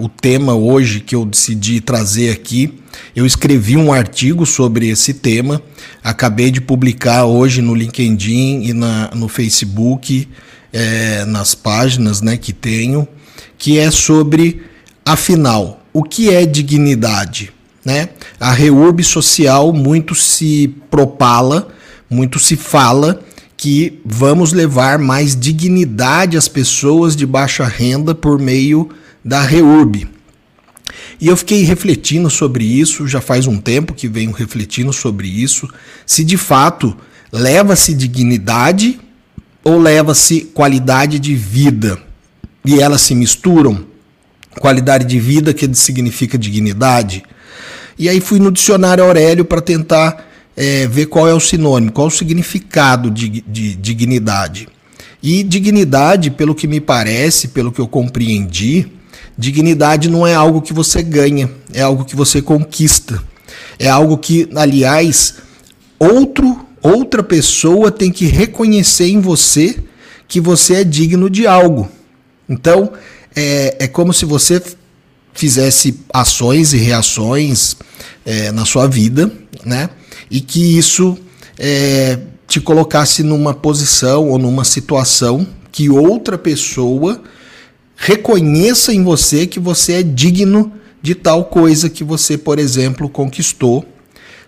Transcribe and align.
o 0.00 0.08
tema 0.08 0.54
hoje 0.54 1.00
que 1.00 1.14
eu 1.14 1.26
decidi 1.26 1.80
trazer 1.80 2.30
aqui. 2.30 2.80
Eu 3.14 3.26
escrevi 3.26 3.76
um 3.76 3.92
artigo 3.92 4.46
sobre 4.46 4.88
esse 4.88 5.12
tema, 5.12 5.62
acabei 6.02 6.50
de 6.50 6.60
publicar 6.60 7.26
hoje 7.26 7.60
no 7.60 7.74
LinkedIn 7.74 8.62
e 8.62 8.72
na, 8.72 9.10
no 9.14 9.28
Facebook, 9.28 10.26
é, 10.72 11.24
nas 11.26 11.54
páginas 11.54 12.22
né, 12.22 12.36
que 12.36 12.52
tenho, 12.52 13.06
que 13.58 13.78
é 13.78 13.90
sobre, 13.90 14.62
afinal, 15.04 15.84
o 15.92 16.02
que 16.02 16.30
é 16.30 16.46
dignidade? 16.46 17.52
Né? 17.84 18.08
A 18.38 18.52
reurb 18.52 19.02
social 19.04 19.72
muito 19.72 20.14
se 20.14 20.74
propala, 20.90 21.68
muito 22.08 22.38
se 22.38 22.56
fala 22.56 23.20
que 23.56 24.00
vamos 24.04 24.54
levar 24.54 24.98
mais 24.98 25.38
dignidade 25.38 26.36
às 26.36 26.48
pessoas 26.48 27.14
de 27.14 27.26
baixa 27.26 27.66
renda 27.66 28.14
por 28.14 28.38
meio 28.38 28.88
da 29.24 29.40
REURB. 29.40 30.08
E 31.20 31.28
eu 31.28 31.36
fiquei 31.36 31.62
refletindo 31.62 32.30
sobre 32.30 32.64
isso, 32.64 33.06
já 33.06 33.20
faz 33.20 33.46
um 33.46 33.58
tempo 33.58 33.92
que 33.92 34.08
venho 34.08 34.32
refletindo 34.32 34.92
sobre 34.92 35.28
isso, 35.28 35.68
se 36.06 36.24
de 36.24 36.36
fato 36.36 36.96
leva-se 37.30 37.94
dignidade 37.94 38.98
ou 39.62 39.78
leva-se 39.78 40.42
qualidade 40.54 41.18
de 41.18 41.34
vida. 41.34 41.98
E 42.64 42.80
elas 42.80 43.02
se 43.02 43.14
misturam. 43.14 43.86
Qualidade 44.58 45.04
de 45.04 45.20
vida 45.20 45.54
que 45.54 45.72
significa 45.74 46.36
dignidade. 46.36 47.22
E 47.98 48.08
aí 48.08 48.20
fui 48.20 48.40
no 48.40 48.50
dicionário 48.50 49.04
Aurélio 49.04 49.44
para 49.44 49.60
tentar 49.60 50.26
é, 50.56 50.86
ver 50.86 51.06
qual 51.06 51.28
é 51.28 51.34
o 51.34 51.40
sinônimo, 51.40 51.92
qual 51.92 52.08
o 52.08 52.10
significado 52.10 53.10
de, 53.10 53.42
de 53.46 53.74
dignidade. 53.74 54.68
E 55.22 55.42
dignidade, 55.42 56.30
pelo 56.30 56.54
que 56.54 56.66
me 56.66 56.80
parece, 56.80 57.48
pelo 57.48 57.70
que 57.70 57.80
eu 57.80 57.86
compreendi, 57.86 58.90
dignidade 59.36 60.08
não 60.08 60.26
é 60.26 60.34
algo 60.34 60.62
que 60.62 60.72
você 60.72 61.02
ganha, 61.02 61.50
é 61.72 61.82
algo 61.82 62.04
que 62.04 62.16
você 62.16 62.42
conquista. 62.42 63.22
É 63.78 63.88
algo 63.88 64.18
que, 64.18 64.48
aliás, 64.54 65.36
outro, 65.98 66.66
outra 66.82 67.22
pessoa 67.22 67.90
tem 67.90 68.10
que 68.10 68.26
reconhecer 68.26 69.08
em 69.08 69.20
você 69.20 69.78
que 70.28 70.40
você 70.40 70.74
é 70.74 70.84
digno 70.84 71.30
de 71.30 71.46
algo. 71.46 71.88
Então, 72.48 72.92
é, 73.34 73.76
é 73.80 73.88
como 73.88 74.12
se 74.12 74.24
você 74.24 74.62
fizesse 75.32 76.00
ações 76.12 76.72
e 76.72 76.76
reações 76.76 77.76
é, 78.26 78.52
na 78.52 78.64
sua 78.64 78.86
vida, 78.86 79.32
né? 79.64 79.88
e 80.30 80.40
que 80.40 80.78
isso 80.78 81.18
é, 81.58 82.18
te 82.46 82.60
colocasse 82.60 83.22
numa 83.22 83.52
posição 83.52 84.28
ou 84.28 84.38
numa 84.38 84.64
situação 84.64 85.46
que 85.72 85.90
outra 85.90 86.38
pessoa 86.38 87.20
reconheça 88.02 88.94
em 88.94 89.04
você 89.04 89.46
que 89.46 89.60
você 89.60 89.92
é 90.00 90.02
digno 90.02 90.72
de 91.02 91.14
tal 91.14 91.44
coisa 91.44 91.90
que 91.90 92.02
você, 92.02 92.38
por 92.38 92.58
exemplo, 92.58 93.10
conquistou, 93.10 93.84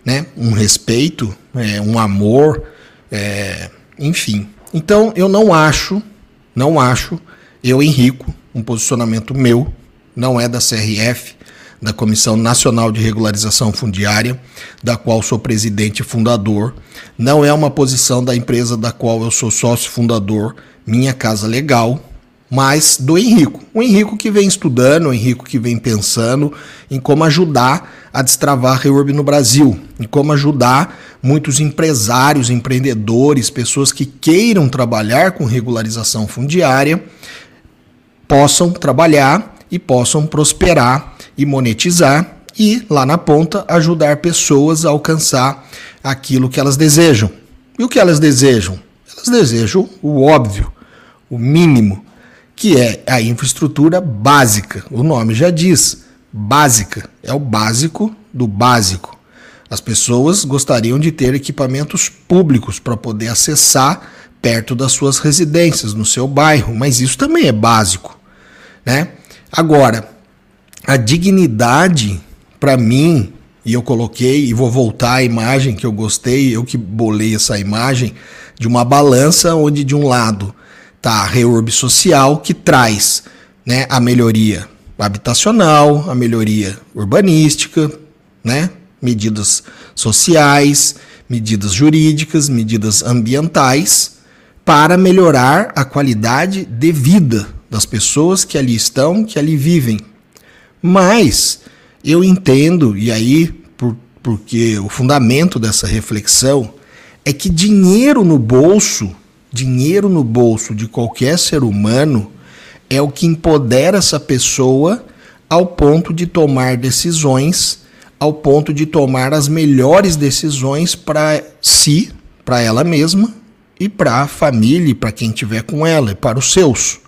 né? 0.03 0.25
Um 0.35 0.51
respeito, 0.51 1.33
é, 1.53 1.79
um 1.79 1.99
amor, 1.99 2.63
é, 3.11 3.69
enfim. 3.99 4.49
Então 4.73 5.13
eu 5.15 5.29
não 5.29 5.53
acho, 5.53 6.01
não 6.55 6.79
acho, 6.79 7.19
eu 7.63 7.81
Henrico, 7.81 8.33
um 8.55 8.63
posicionamento 8.63 9.35
meu, 9.35 9.71
não 10.15 10.41
é 10.41 10.47
da 10.47 10.57
CRF, 10.57 11.35
da 11.79 11.93
Comissão 11.93 12.35
Nacional 12.35 12.91
de 12.91 13.01
Regularização 13.01 13.71
Fundiária, 13.71 14.39
da 14.81 14.97
qual 14.97 15.21
sou 15.21 15.37
presidente 15.37 15.99
e 15.99 16.03
fundador. 16.03 16.73
Não 17.15 17.45
é 17.45 17.53
uma 17.53 17.69
posição 17.69 18.23
da 18.23 18.35
empresa 18.35 18.75
da 18.75 18.91
qual 18.91 19.21
eu 19.21 19.29
sou 19.29 19.51
sócio 19.51 19.91
fundador, 19.91 20.55
Minha 20.87 21.13
Casa 21.13 21.45
Legal, 21.45 22.12
mas 22.53 22.97
do 23.01 23.17
Henrico. 23.17 23.63
O 23.73 23.81
Henrico 23.81 24.15
que 24.15 24.29
vem 24.29 24.47
estudando, 24.47 25.07
o 25.07 25.13
Henrico 25.13 25.43
que 25.43 25.57
vem 25.57 25.75
pensando 25.75 26.53
em 26.89 26.99
como 26.99 27.23
ajudar 27.23 27.91
a 28.13 28.21
destravar 28.21 28.73
a 28.73 28.79
Reurb 28.79 29.11
no 29.11 29.23
Brasil, 29.23 29.79
em 29.99 30.03
como 30.03 30.31
ajudar 30.33 30.95
muitos 31.19 31.59
empresários, 31.59 32.51
empreendedores, 32.51 33.49
pessoas 33.49 33.91
que 33.91 34.05
queiram 34.05 34.69
trabalhar 34.69 35.31
com 35.31 35.45
regularização 35.45 36.27
fundiária, 36.27 37.03
possam 38.27 38.69
trabalhar 38.69 39.55
e 39.71 39.79
possam 39.79 40.27
prosperar 40.27 41.15
e 41.35 41.47
monetizar 41.47 42.37
e 42.55 42.85
lá 42.87 43.03
na 43.03 43.17
ponta 43.17 43.65
ajudar 43.67 44.17
pessoas 44.17 44.85
a 44.85 44.89
alcançar 44.89 45.67
aquilo 46.03 46.49
que 46.49 46.59
elas 46.59 46.77
desejam. 46.77 47.31
E 47.79 47.83
o 47.83 47.89
que 47.89 47.97
elas 47.97 48.19
desejam? 48.19 48.77
Elas 49.11 49.27
desejam 49.27 49.89
o 50.03 50.21
óbvio, 50.21 50.71
o 51.27 51.39
mínimo, 51.39 52.02
que 52.55 52.77
é 52.77 53.03
a 53.07 53.21
infraestrutura 53.21 53.99
básica. 53.99 54.85
O 54.91 55.03
nome 55.03 55.33
já 55.33 55.49
diz, 55.49 56.05
básica, 56.31 57.09
é 57.21 57.33
o 57.33 57.39
básico 57.39 58.15
do 58.33 58.47
básico. 58.47 59.17
As 59.69 59.81
pessoas 59.81 60.45
gostariam 60.45 60.99
de 60.99 61.11
ter 61.11 61.33
equipamentos 61.33 62.09
públicos 62.09 62.79
para 62.79 62.95
poder 62.95 63.27
acessar 63.27 64.09
perto 64.41 64.75
das 64.75 64.91
suas 64.91 65.19
residências, 65.19 65.93
no 65.93 66.05
seu 66.05 66.27
bairro, 66.27 66.75
mas 66.75 66.99
isso 66.99 67.17
também 67.17 67.47
é 67.47 67.51
básico, 67.51 68.19
né? 68.85 69.09
Agora, 69.51 70.09
a 70.85 70.97
dignidade, 70.97 72.21
para 72.59 72.75
mim, 72.75 73.31
e 73.65 73.73
eu 73.73 73.81
coloquei, 73.81 74.45
e 74.45 74.53
vou 74.53 74.69
voltar 74.69 75.13
à 75.13 75.23
imagem 75.23 75.75
que 75.75 75.85
eu 75.85 75.91
gostei, 75.91 76.53
eu 76.53 76.63
que 76.65 76.77
bolei 76.77 77.33
essa 77.33 77.57
imagem, 77.57 78.13
de 78.59 78.67
uma 78.67 78.83
balança 78.83 79.55
onde 79.55 79.83
de 79.83 79.95
um 79.95 80.05
lado 80.05 80.53
está 81.03 81.23
a 81.23 81.25
reurb 81.25 81.69
social, 81.69 82.37
que 82.37 82.53
traz 82.53 83.23
né, 83.65 83.85
a 83.89 83.99
melhoria 83.99 84.69
habitacional, 84.97 86.09
a 86.09 86.15
melhoria 86.15 86.79
urbanística, 86.95 87.91
né, 88.41 88.69
medidas 89.01 89.63
sociais, 89.93 90.95
medidas 91.27 91.73
jurídicas, 91.73 92.47
medidas 92.47 93.03
ambientais, 93.03 94.19
para 94.63 94.97
melhorar 94.97 95.73
a 95.75 95.83
qualidade 95.83 96.63
de 96.63 96.91
vida 96.93 97.49
das 97.69 97.85
pessoas 97.85 98.45
que 98.45 98.57
ali 98.57 98.73
estão, 98.73 99.25
que 99.25 99.37
ali 99.37 99.57
vivem, 99.57 99.99
mas 100.81 101.59
eu 102.01 102.23
entendo, 102.23 102.97
e 102.97 103.11
aí, 103.11 103.47
por, 103.75 103.97
porque 104.21 104.79
o 104.79 104.87
fundamento 104.87 105.59
dessa 105.59 105.85
reflexão 105.85 106.73
é 107.25 107.33
que 107.33 107.49
dinheiro 107.49 108.23
no 108.23 108.39
bolso, 108.39 109.13
dinheiro 109.53 110.09
no 110.09 110.23
bolso 110.23 110.73
de 110.73 110.87
qualquer 110.87 111.37
ser 111.37 111.63
humano, 111.63 112.31
é 112.89 112.99
o 112.99 113.09
que 113.09 113.27
empodera 113.27 113.99
essa 113.99 114.19
pessoa 114.19 115.05
ao 115.47 115.67
ponto 115.67 116.11
de 116.11 116.25
tomar 116.25 116.75
decisões, 116.75 117.83
ao 118.19 118.33
ponto 118.33 118.73
de 118.73 118.87
tomar 118.87 119.33
as 119.33 119.47
melhores 119.47 120.15
decisões 120.15 120.95
para 120.95 121.43
si, 121.61 122.11
para 122.43 122.59
ela 122.59 122.83
mesma 122.83 123.31
e 123.79 123.87
para 123.87 124.21
a 124.21 124.27
família, 124.27 124.95
para 124.95 125.11
quem 125.11 125.29
tiver 125.29 125.61
com 125.61 125.85
ela, 125.85 126.11
e 126.11 126.15
para 126.15 126.39
os 126.39 126.51
seus. 126.51 126.99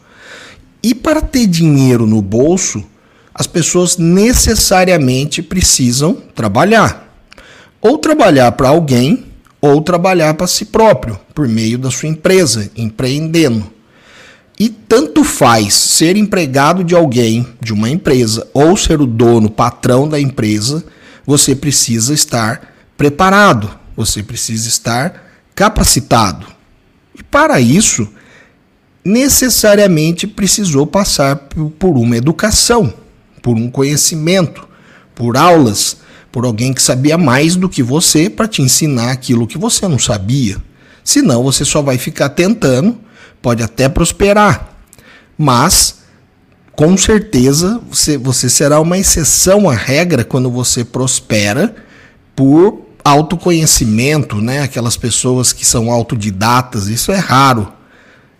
E 0.83 0.93
para 0.93 1.21
ter 1.21 1.47
dinheiro 1.47 2.05
no 2.05 2.21
bolso, 2.21 2.83
as 3.33 3.47
pessoas 3.47 3.97
necessariamente 3.97 5.41
precisam 5.41 6.13
trabalhar. 6.35 7.19
Ou 7.81 7.97
trabalhar 7.97 8.51
para 8.51 8.69
alguém, 8.69 9.25
ou 9.65 9.81
trabalhar 9.81 10.33
para 10.33 10.47
si 10.47 10.65
próprio, 10.65 11.19
por 11.33 11.47
meio 11.47 11.77
da 11.77 11.91
sua 11.91 12.09
empresa, 12.09 12.69
empreendendo. 12.75 13.71
E 14.59 14.69
tanto 14.69 15.23
faz 15.23 15.73
ser 15.73 16.15
empregado 16.15 16.83
de 16.83 16.95
alguém, 16.95 17.47
de 17.61 17.73
uma 17.73 17.89
empresa, 17.89 18.47
ou 18.53 18.77
ser 18.77 19.01
o 19.01 19.05
dono, 19.05 19.49
patrão 19.49 20.07
da 20.07 20.19
empresa, 20.19 20.83
você 21.25 21.55
precisa 21.55 22.13
estar 22.13 22.73
preparado, 22.95 23.69
você 23.95 24.23
precisa 24.23 24.69
estar 24.69 25.23
capacitado. 25.53 26.45
E 27.17 27.23
para 27.23 27.59
isso, 27.59 28.07
necessariamente 29.03 30.25
precisou 30.25 30.87
passar 30.87 31.35
por 31.77 31.97
uma 31.97 32.15
educação 32.15 32.93
por 33.45 33.57
um 33.57 33.69
conhecimento, 33.69 34.67
por 35.13 35.37
aulas, 35.37 35.97
por 36.35 36.43
alguém 36.43 36.73
que 36.73 36.83
sabia 36.83 37.17
mais 37.17 37.55
do 37.55 37.69
que 37.69 37.81
você 37.81 38.29
para 38.29 38.45
te 38.45 38.61
ensinar 38.61 39.09
aquilo 39.09 39.47
que 39.47 39.57
você 39.57 39.87
não 39.87 39.97
sabia. 39.97 40.57
Senão 41.01 41.41
você 41.41 41.63
só 41.63 41.81
vai 41.81 41.97
ficar 41.97 42.27
tentando, 42.27 42.97
pode 43.41 43.63
até 43.63 43.87
prosperar, 43.87 44.75
mas 45.37 45.99
com 46.73 46.97
certeza 46.97 47.79
você, 47.89 48.17
você 48.17 48.49
será 48.49 48.81
uma 48.81 48.97
exceção 48.97 49.69
à 49.69 49.73
regra 49.73 50.25
quando 50.25 50.51
você 50.51 50.83
prospera 50.83 51.73
por 52.35 52.81
autoconhecimento, 53.01 54.41
né? 54.41 54.61
Aquelas 54.61 54.97
pessoas 54.97 55.53
que 55.53 55.65
são 55.65 55.89
autodidatas, 55.89 56.87
isso 56.87 57.13
é 57.13 57.17
raro. 57.17 57.71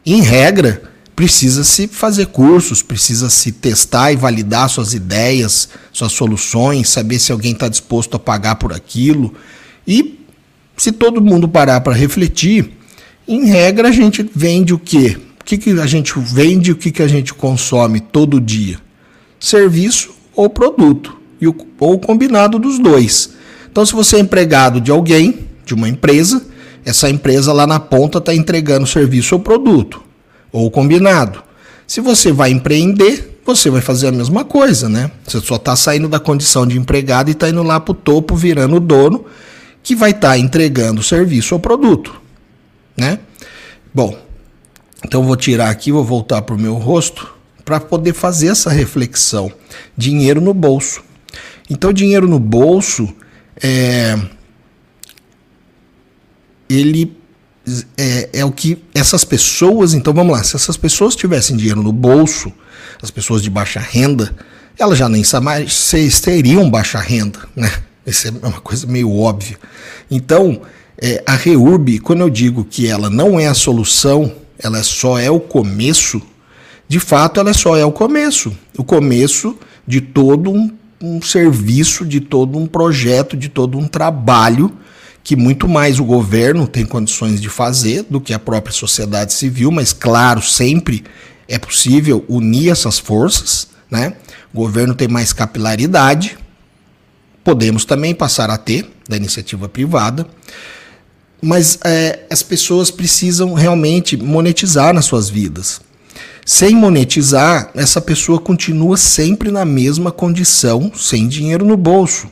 Em 0.06 0.20
regra, 0.20 0.84
precisa 1.16 1.64
se 1.64 1.88
fazer 1.88 2.28
cursos, 2.28 2.82
precisa 2.82 3.30
se 3.30 3.52
testar 3.52 4.12
e 4.12 4.16
validar 4.16 4.70
suas 4.70 4.94
ideias, 4.94 5.70
suas 5.92 6.12
soluções, 6.12 6.90
saber 6.90 7.20
se 7.20 7.32
alguém 7.32 7.54
está 7.54 7.70
disposto 7.70 8.16
a 8.16 8.20
pagar 8.20 8.56
por 8.56 8.74
aquilo. 8.74 9.34
E 9.88 10.20
se 10.76 10.92
todo 10.92 11.22
mundo 11.22 11.48
parar 11.48 11.82
para 11.82 11.94
refletir, 11.94 12.72
em 13.28 13.46
regra 13.46 13.90
a 13.90 13.92
gente 13.92 14.30
vende 14.36 14.74
o 14.74 14.80
quê? 14.80 15.18
O 15.40 15.44
que, 15.46 15.58
que 15.58 15.72
a 15.72 15.86
gente 15.86 16.14
vende 16.18 16.70
e 16.72 16.74
o 16.74 16.76
que, 16.76 16.92
que 16.92 17.04
a 17.04 17.08
gente 17.08 17.34
consome 17.34 18.00
todo 18.00 18.42
dia? 18.42 18.84
serviço 19.46 20.12
ou 20.36 20.50
produto, 20.50 21.16
e 21.40 21.48
o, 21.48 21.56
ou 21.80 21.94
o 21.94 22.00
combinado 22.00 22.58
dos 22.58 22.80
dois. 22.80 23.34
Então, 23.72 23.86
se 23.86 23.94
você 23.94 24.18
é 24.18 24.20
empregado 24.20 24.82
de 24.82 24.92
alguém, 24.92 25.48
de 25.66 25.74
uma 25.74 25.88
empresa, 25.88 26.46
essa 26.84 27.10
empresa 27.10 27.54
lá 27.54 27.68
na 27.68 27.80
ponta 27.80 28.18
está 28.18 28.34
entregando 28.34 28.88
serviço 28.88 29.36
ou 29.36 29.42
produto, 29.42 30.02
ou 30.56 30.72
combinado. 30.72 31.44
Se 31.86 32.00
você 32.00 32.32
vai 32.32 32.50
empreender, 32.50 33.42
você 33.46 33.70
vai 33.70 33.82
fazer 33.82 34.08
a 34.08 34.12
mesma 34.12 34.46
coisa, 34.46 34.88
né? 34.88 35.12
Você 35.28 35.42
só 35.42 35.58
está 35.58 35.76
saindo 35.76 36.08
da 36.08 36.20
condição 36.20 36.66
de 36.66 36.78
empregado 36.78 37.30
e 37.30 37.34
está 37.34 37.50
indo 37.50 37.62
lá 37.62 37.78
para 37.80 37.92
o 37.92 37.96
topo, 37.96 38.36
virando 38.36 38.78
o 38.78 38.80
dono, 38.80 39.26
que 39.84 39.96
vai 39.96 40.12
estar 40.12 40.30
tá 40.30 40.38
entregando 40.38 41.04
serviço 41.04 41.54
ou 41.56 41.60
produto, 41.60 42.20
né? 42.96 43.20
Bom, 43.94 44.18
então 45.04 45.24
vou 45.24 45.36
tirar 45.36 45.70
aqui, 45.70 45.92
vou 45.92 46.06
voltar 46.06 46.42
para 46.42 46.56
o 46.56 46.60
meu 46.60 46.76
rosto 46.76 47.36
para 47.66 47.80
poder 47.80 48.14
fazer 48.14 48.48
essa 48.48 48.70
reflexão. 48.70 49.52
Dinheiro 49.98 50.40
no 50.40 50.54
bolso. 50.54 51.04
Então, 51.70 51.92
dinheiro 51.92 52.28
no 52.28 52.40
bolso 52.40 53.14
é 53.62 54.18
ele 56.70 57.16
é, 57.98 58.30
é, 58.34 58.46
o 58.46 58.52
que 58.52 58.78
essas 58.94 59.24
pessoas, 59.24 59.94
então 59.94 60.14
vamos 60.14 60.36
lá, 60.36 60.44
se 60.44 60.56
essas 60.56 60.78
pessoas 60.78 61.16
tivessem 61.16 61.58
dinheiro 61.58 61.82
no 61.82 61.92
bolso, 61.92 62.52
as 63.02 63.12
pessoas 63.12 63.42
de 63.42 63.50
baixa 63.50 63.80
renda, 63.80 64.34
elas 64.78 64.98
já 64.98 65.10
nem 65.10 65.24
mais 65.42 65.74
se 65.74 66.22
teriam 66.22 66.70
baixa 66.70 67.00
renda, 67.00 67.40
né? 67.56 67.72
Isso 68.06 68.28
é 68.28 68.32
uma 68.48 68.62
coisa 68.62 68.86
meio 68.86 69.12
óbvia. 69.12 69.58
Então, 70.12 70.62
é, 71.02 71.24
a 71.26 71.34
REURB, 71.34 72.00
quando 72.00 72.22
eu 72.22 72.30
digo 72.30 72.64
que 72.64 72.88
ela 72.88 73.10
não 73.10 73.40
é 73.40 73.48
a 73.48 73.54
solução, 73.54 74.32
ela 74.60 74.84
só 74.84 75.18
é 75.18 75.30
o 75.30 75.40
começo, 75.40 76.22
de 76.88 77.00
fato 77.00 77.40
ela 77.40 77.54
só 77.54 77.76
é 77.76 77.84
o 77.84 77.92
começo. 77.92 78.56
O 78.78 78.84
começo 78.84 79.58
de 79.88 80.02
todo 80.02 80.52
um, 80.52 80.72
um 81.02 81.22
serviço, 81.22 82.06
de 82.06 82.20
todo 82.20 82.58
um 82.58 82.68
projeto, 82.68 83.36
de 83.36 83.50
todo 83.50 83.78
um 83.78 83.88
trabalho 83.88 84.72
que 85.26 85.36
muito 85.36 85.68
mais 85.68 86.00
o 86.00 86.06
governo 86.06 86.68
tem 86.68 86.86
condições 86.86 87.42
de 87.42 87.50
fazer 87.50 88.06
do 88.08 88.22
que 88.22 88.32
a 88.32 88.38
própria 88.38 88.72
sociedade 88.72 89.34
civil, 89.34 89.72
mas 89.72 89.92
claro, 89.92 90.40
sempre 90.40 91.04
é 91.48 91.58
possível 91.58 92.24
unir 92.30 92.70
essas 92.70 93.00
forças, 93.00 93.68
né? 93.90 94.14
O 94.54 94.60
governo 94.60 94.94
tem 94.94 95.08
mais 95.08 95.34
capilaridade, 95.34 96.38
podemos 97.44 97.86
também 97.86 98.14
passar 98.14 98.52
a 98.52 98.58
ter 98.58 98.88
da 99.10 99.18
iniciativa 99.18 99.68
privada, 99.68 100.28
mas 101.42 101.80
é, 101.84 102.20
as 102.30 102.44
pessoas 102.44 102.92
precisam 102.92 103.56
realmente 103.56 104.16
monetizar 104.16 104.94
nas 104.94 105.06
suas 105.06 105.28
vidas. 105.28 105.82
Sem 106.46 106.76
monetizar, 106.76 107.72
essa 107.74 108.00
pessoa 108.00 108.40
continua 108.40 108.96
sempre 108.96 109.50
na 109.50 109.66
mesma 109.66 110.12
condição, 110.12 110.92
sem 110.96 111.28
dinheiro 111.28 111.66
no 111.66 111.76
bolso. 111.76 112.30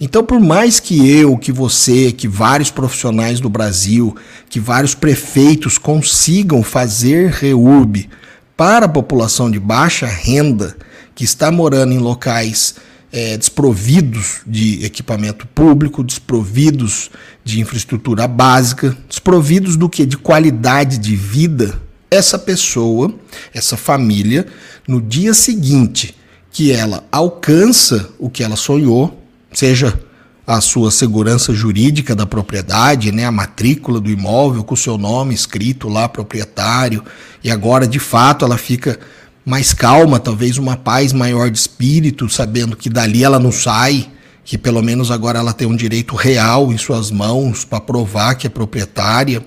Então, 0.00 0.24
por 0.24 0.40
mais 0.40 0.80
que 0.80 1.08
eu, 1.08 1.36
que 1.36 1.52
você, 1.52 2.12
que 2.12 2.28
vários 2.28 2.70
profissionais 2.70 3.40
do 3.40 3.48
Brasil, 3.48 4.16
que 4.48 4.60
vários 4.60 4.94
prefeitos 4.94 5.78
consigam 5.78 6.62
fazer 6.62 7.30
reurb 7.30 8.08
para 8.56 8.86
a 8.86 8.88
população 8.88 9.50
de 9.50 9.58
baixa 9.58 10.06
renda 10.06 10.76
que 11.14 11.24
está 11.24 11.50
morando 11.50 11.92
em 11.92 11.98
locais 11.98 12.76
é, 13.12 13.36
desprovidos 13.36 14.40
de 14.46 14.84
equipamento 14.84 15.46
público, 15.48 16.04
desprovidos 16.04 17.10
de 17.44 17.60
infraestrutura 17.60 18.26
básica, 18.26 18.96
desprovidos 19.08 19.76
do 19.76 19.88
que? 19.88 20.04
De 20.04 20.18
qualidade 20.18 20.98
de 20.98 21.16
vida, 21.16 21.80
essa 22.10 22.38
pessoa, 22.38 23.14
essa 23.54 23.76
família, 23.76 24.46
no 24.86 25.00
dia 25.00 25.34
seguinte 25.34 26.14
que 26.50 26.72
ela 26.72 27.04
alcança 27.12 28.10
o 28.18 28.30
que 28.30 28.42
ela 28.42 28.56
sonhou, 28.56 29.22
seja 29.56 29.98
a 30.46 30.60
sua 30.60 30.90
segurança 30.90 31.54
jurídica 31.54 32.14
da 32.14 32.26
propriedade, 32.26 33.10
né, 33.10 33.24
a 33.24 33.32
matrícula 33.32 33.98
do 33.98 34.10
imóvel 34.10 34.62
com 34.62 34.74
o 34.74 34.76
seu 34.76 34.98
nome 34.98 35.34
escrito 35.34 35.88
lá, 35.88 36.06
proprietário, 36.06 37.02
e 37.42 37.50
agora 37.50 37.86
de 37.86 37.98
fato 37.98 38.44
ela 38.44 38.58
fica 38.58 39.00
mais 39.46 39.72
calma, 39.72 40.20
talvez 40.20 40.58
uma 40.58 40.76
paz 40.76 41.14
maior 41.14 41.50
de 41.50 41.56
espírito, 41.56 42.28
sabendo 42.28 42.76
que 42.76 42.90
dali 42.90 43.24
ela 43.24 43.38
não 43.38 43.50
sai, 43.50 44.10
que 44.44 44.58
pelo 44.58 44.82
menos 44.82 45.10
agora 45.10 45.38
ela 45.38 45.54
tem 45.54 45.66
um 45.66 45.74
direito 45.74 46.14
real 46.14 46.70
em 46.70 46.76
suas 46.76 47.10
mãos 47.10 47.64
para 47.64 47.80
provar 47.80 48.34
que 48.34 48.46
é 48.46 48.50
proprietária, 48.50 49.42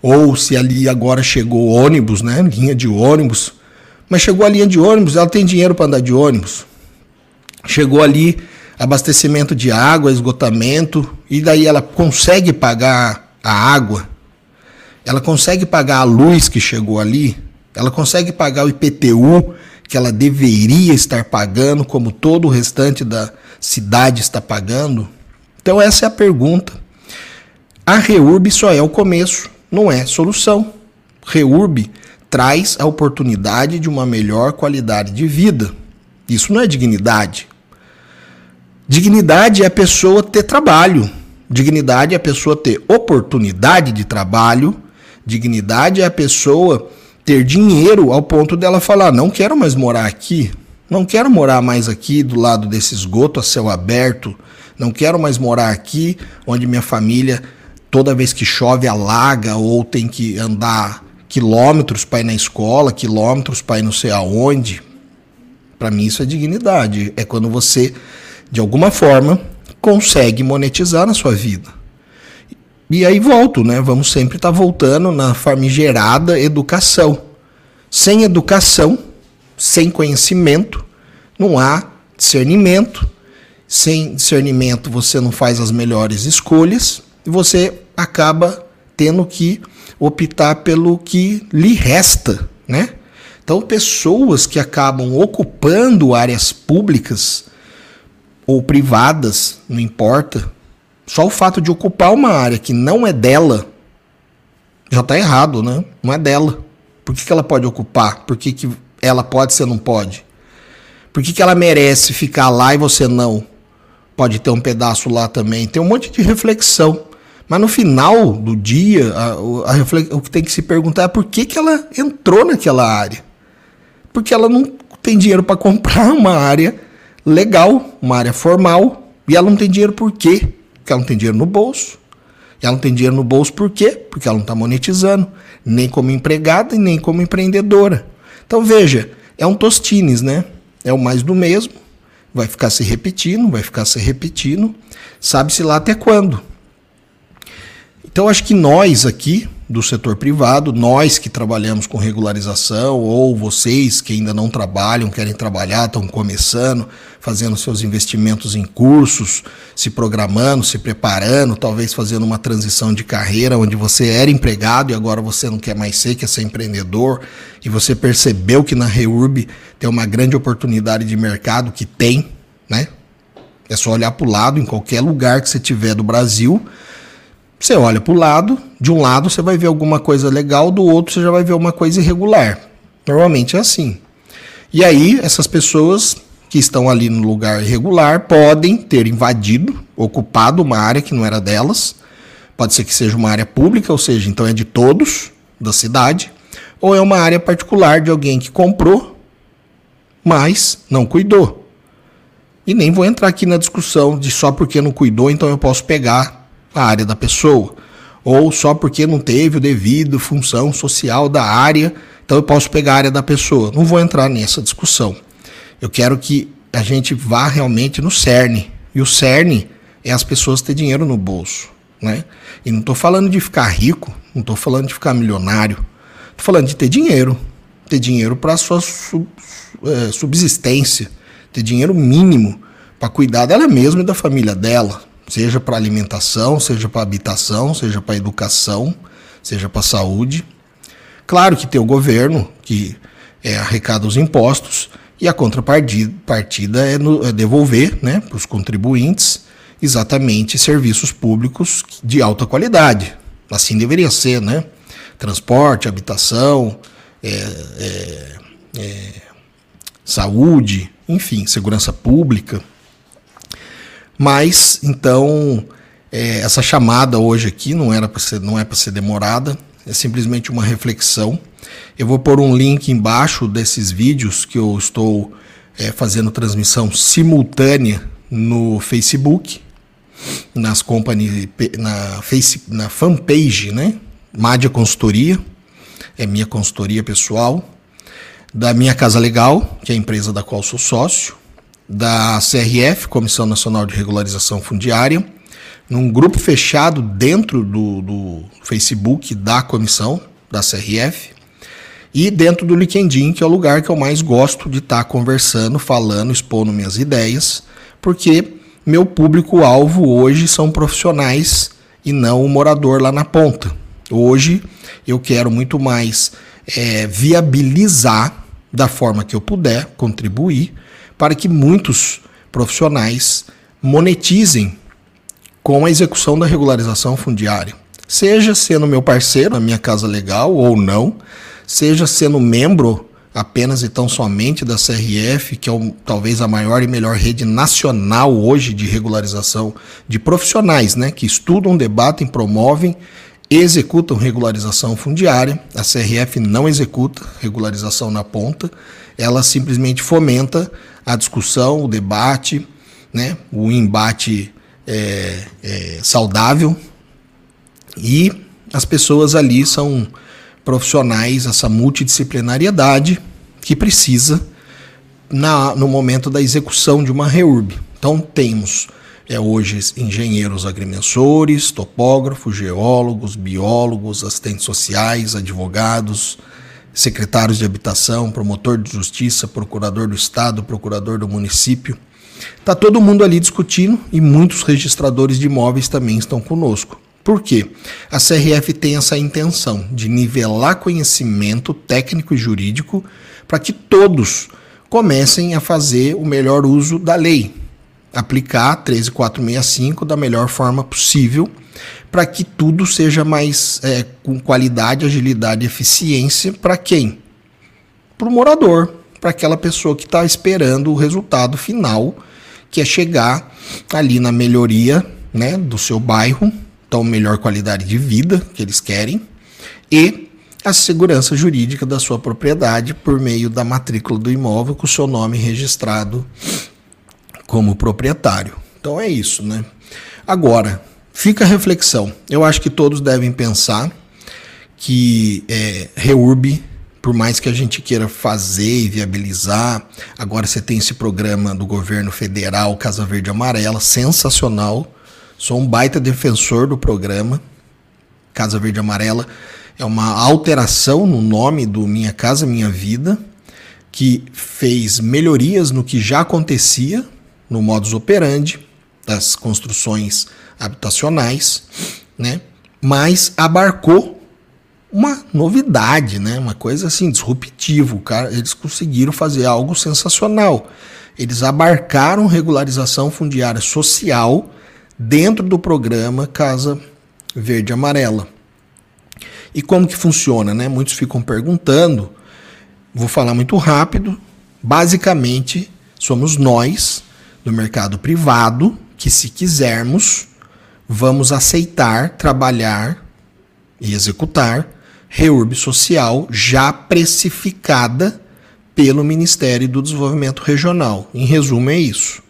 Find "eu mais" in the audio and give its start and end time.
303.88-304.20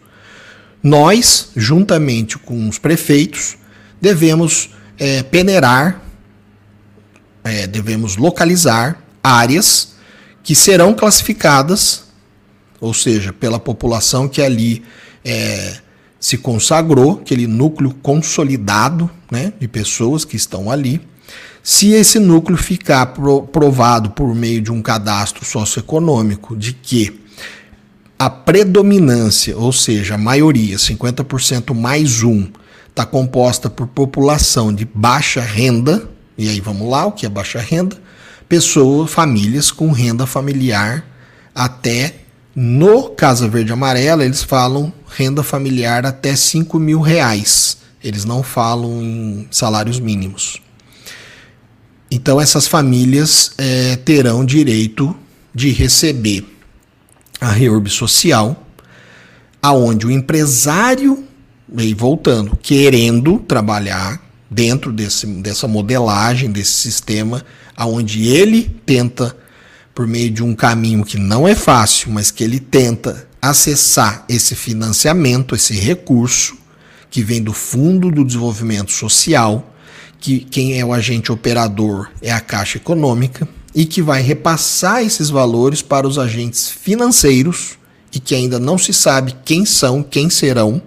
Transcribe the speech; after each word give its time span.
Nós, 0.81 1.51
juntamente 1.55 2.37
com 2.37 2.67
os 2.67 2.77
prefeitos, 2.77 3.57
devemos 4.01 4.71
é, 4.97 5.21
peneirar, 5.23 6.01
é, 7.43 7.67
devemos 7.67 8.17
localizar 8.17 9.01
áreas 9.23 9.95
que 10.41 10.55
serão 10.55 10.93
classificadas, 10.93 12.05
ou 12.79 12.93
seja, 12.93 13.33
pela 13.33 13.59
população 13.59 14.27
que 14.27 14.41
ali 14.41 14.83
é, 15.23 15.77
se 16.19 16.37
consagrou, 16.37 17.19
aquele 17.21 17.47
núcleo 17.47 17.95
consolidado 18.01 19.09
né, 19.31 19.53
de 19.59 19.67
pessoas 19.67 20.25
que 20.25 20.35
estão 20.35 20.69
ali. 20.69 21.01
Se 21.63 21.91
esse 21.91 22.19
núcleo 22.19 22.57
ficar 22.57 23.13
provado 23.51 24.11
por 24.11 24.33
meio 24.35 24.61
de 24.61 24.71
um 24.71 24.81
cadastro 24.81 25.45
socioeconômico 25.45 26.55
de 26.55 26.73
que 26.73 27.21
a 28.17 28.29
predominância, 28.29 29.57
ou 29.57 29.71
seja, 29.71 30.15
a 30.15 30.17
maioria, 30.17 30.75
50% 30.75 31.73
mais 31.73 32.21
um, 32.21 32.47
está 32.89 33.05
composta 33.05 33.69
por 33.69 33.87
população 33.87 34.73
de 34.73 34.83
baixa 34.83 35.39
renda, 35.39 36.09
e 36.37 36.49
aí 36.49 36.59
vamos 36.59 36.89
lá, 36.89 37.05
o 37.05 37.13
que 37.13 37.25
é 37.25 37.29
baixa 37.29 37.59
renda? 37.59 37.95
Pessoas, 38.49 39.11
famílias 39.11 39.71
com 39.71 39.91
renda 39.91 40.25
familiar 40.25 41.05
até 41.55 42.18
no 42.55 43.09
Casa 43.09 43.47
Verde 43.47 43.71
Amarela, 43.71 44.25
eles 44.25 44.43
falam 44.43 44.91
renda 45.07 45.43
familiar 45.43 46.05
até 46.05 46.35
5 46.35 46.79
mil 46.79 46.99
reais. 47.01 47.77
Eles 48.03 48.25
não 48.25 48.41
falam 48.41 49.01
em 49.01 49.47
salários 49.51 49.99
mínimos. 49.99 50.61
Então, 52.11 52.41
essas 52.41 52.67
famílias 52.67 53.51
é, 53.57 53.95
terão 53.97 54.43
direito 54.43 55.15
de 55.53 55.69
receber 55.69 56.45
a 57.39 57.51
reurb 57.51 57.89
social, 57.89 58.65
aonde 59.61 60.07
o 60.07 60.11
empresário, 60.11 61.23
e 61.77 61.93
voltando, 61.93 62.57
querendo 62.61 63.37
trabalhar 63.39 64.19
dentro 64.49 64.91
desse, 64.91 65.27
dessa 65.27 65.67
modelagem, 65.67 66.51
desse 66.51 66.71
sistema, 66.71 67.45
aonde 67.75 68.27
ele 68.27 68.63
tenta 68.85 69.35
por 69.99 70.07
meio 70.07 70.31
de 70.31 70.41
um 70.41 70.55
caminho 70.55 71.03
que 71.03 71.17
não 71.17 71.45
é 71.45 71.53
fácil, 71.53 72.09
mas 72.09 72.31
que 72.31 72.41
ele 72.41 72.57
tenta 72.57 73.27
acessar 73.41 74.23
esse 74.29 74.55
financiamento, 74.55 75.53
esse 75.53 75.73
recurso 75.73 76.55
que 77.09 77.21
vem 77.21 77.43
do 77.43 77.51
Fundo 77.51 78.09
do 78.09 78.23
Desenvolvimento 78.23 78.93
Social, 78.93 79.75
que 80.17 80.39
quem 80.39 80.79
é 80.79 80.85
o 80.85 80.93
agente 80.93 81.33
operador 81.33 82.09
é 82.21 82.31
a 82.31 82.39
Caixa 82.39 82.77
Econômica 82.77 83.45
e 83.75 83.83
que 83.83 84.01
vai 84.01 84.21
repassar 84.21 85.03
esses 85.03 85.29
valores 85.29 85.81
para 85.81 86.07
os 86.07 86.17
agentes 86.17 86.69
financeiros 86.69 87.71
e 88.13 88.21
que 88.21 88.33
ainda 88.33 88.57
não 88.57 88.77
se 88.77 88.93
sabe 88.93 89.35
quem 89.43 89.65
são, 89.65 90.01
quem 90.01 90.29
serão. 90.29 90.81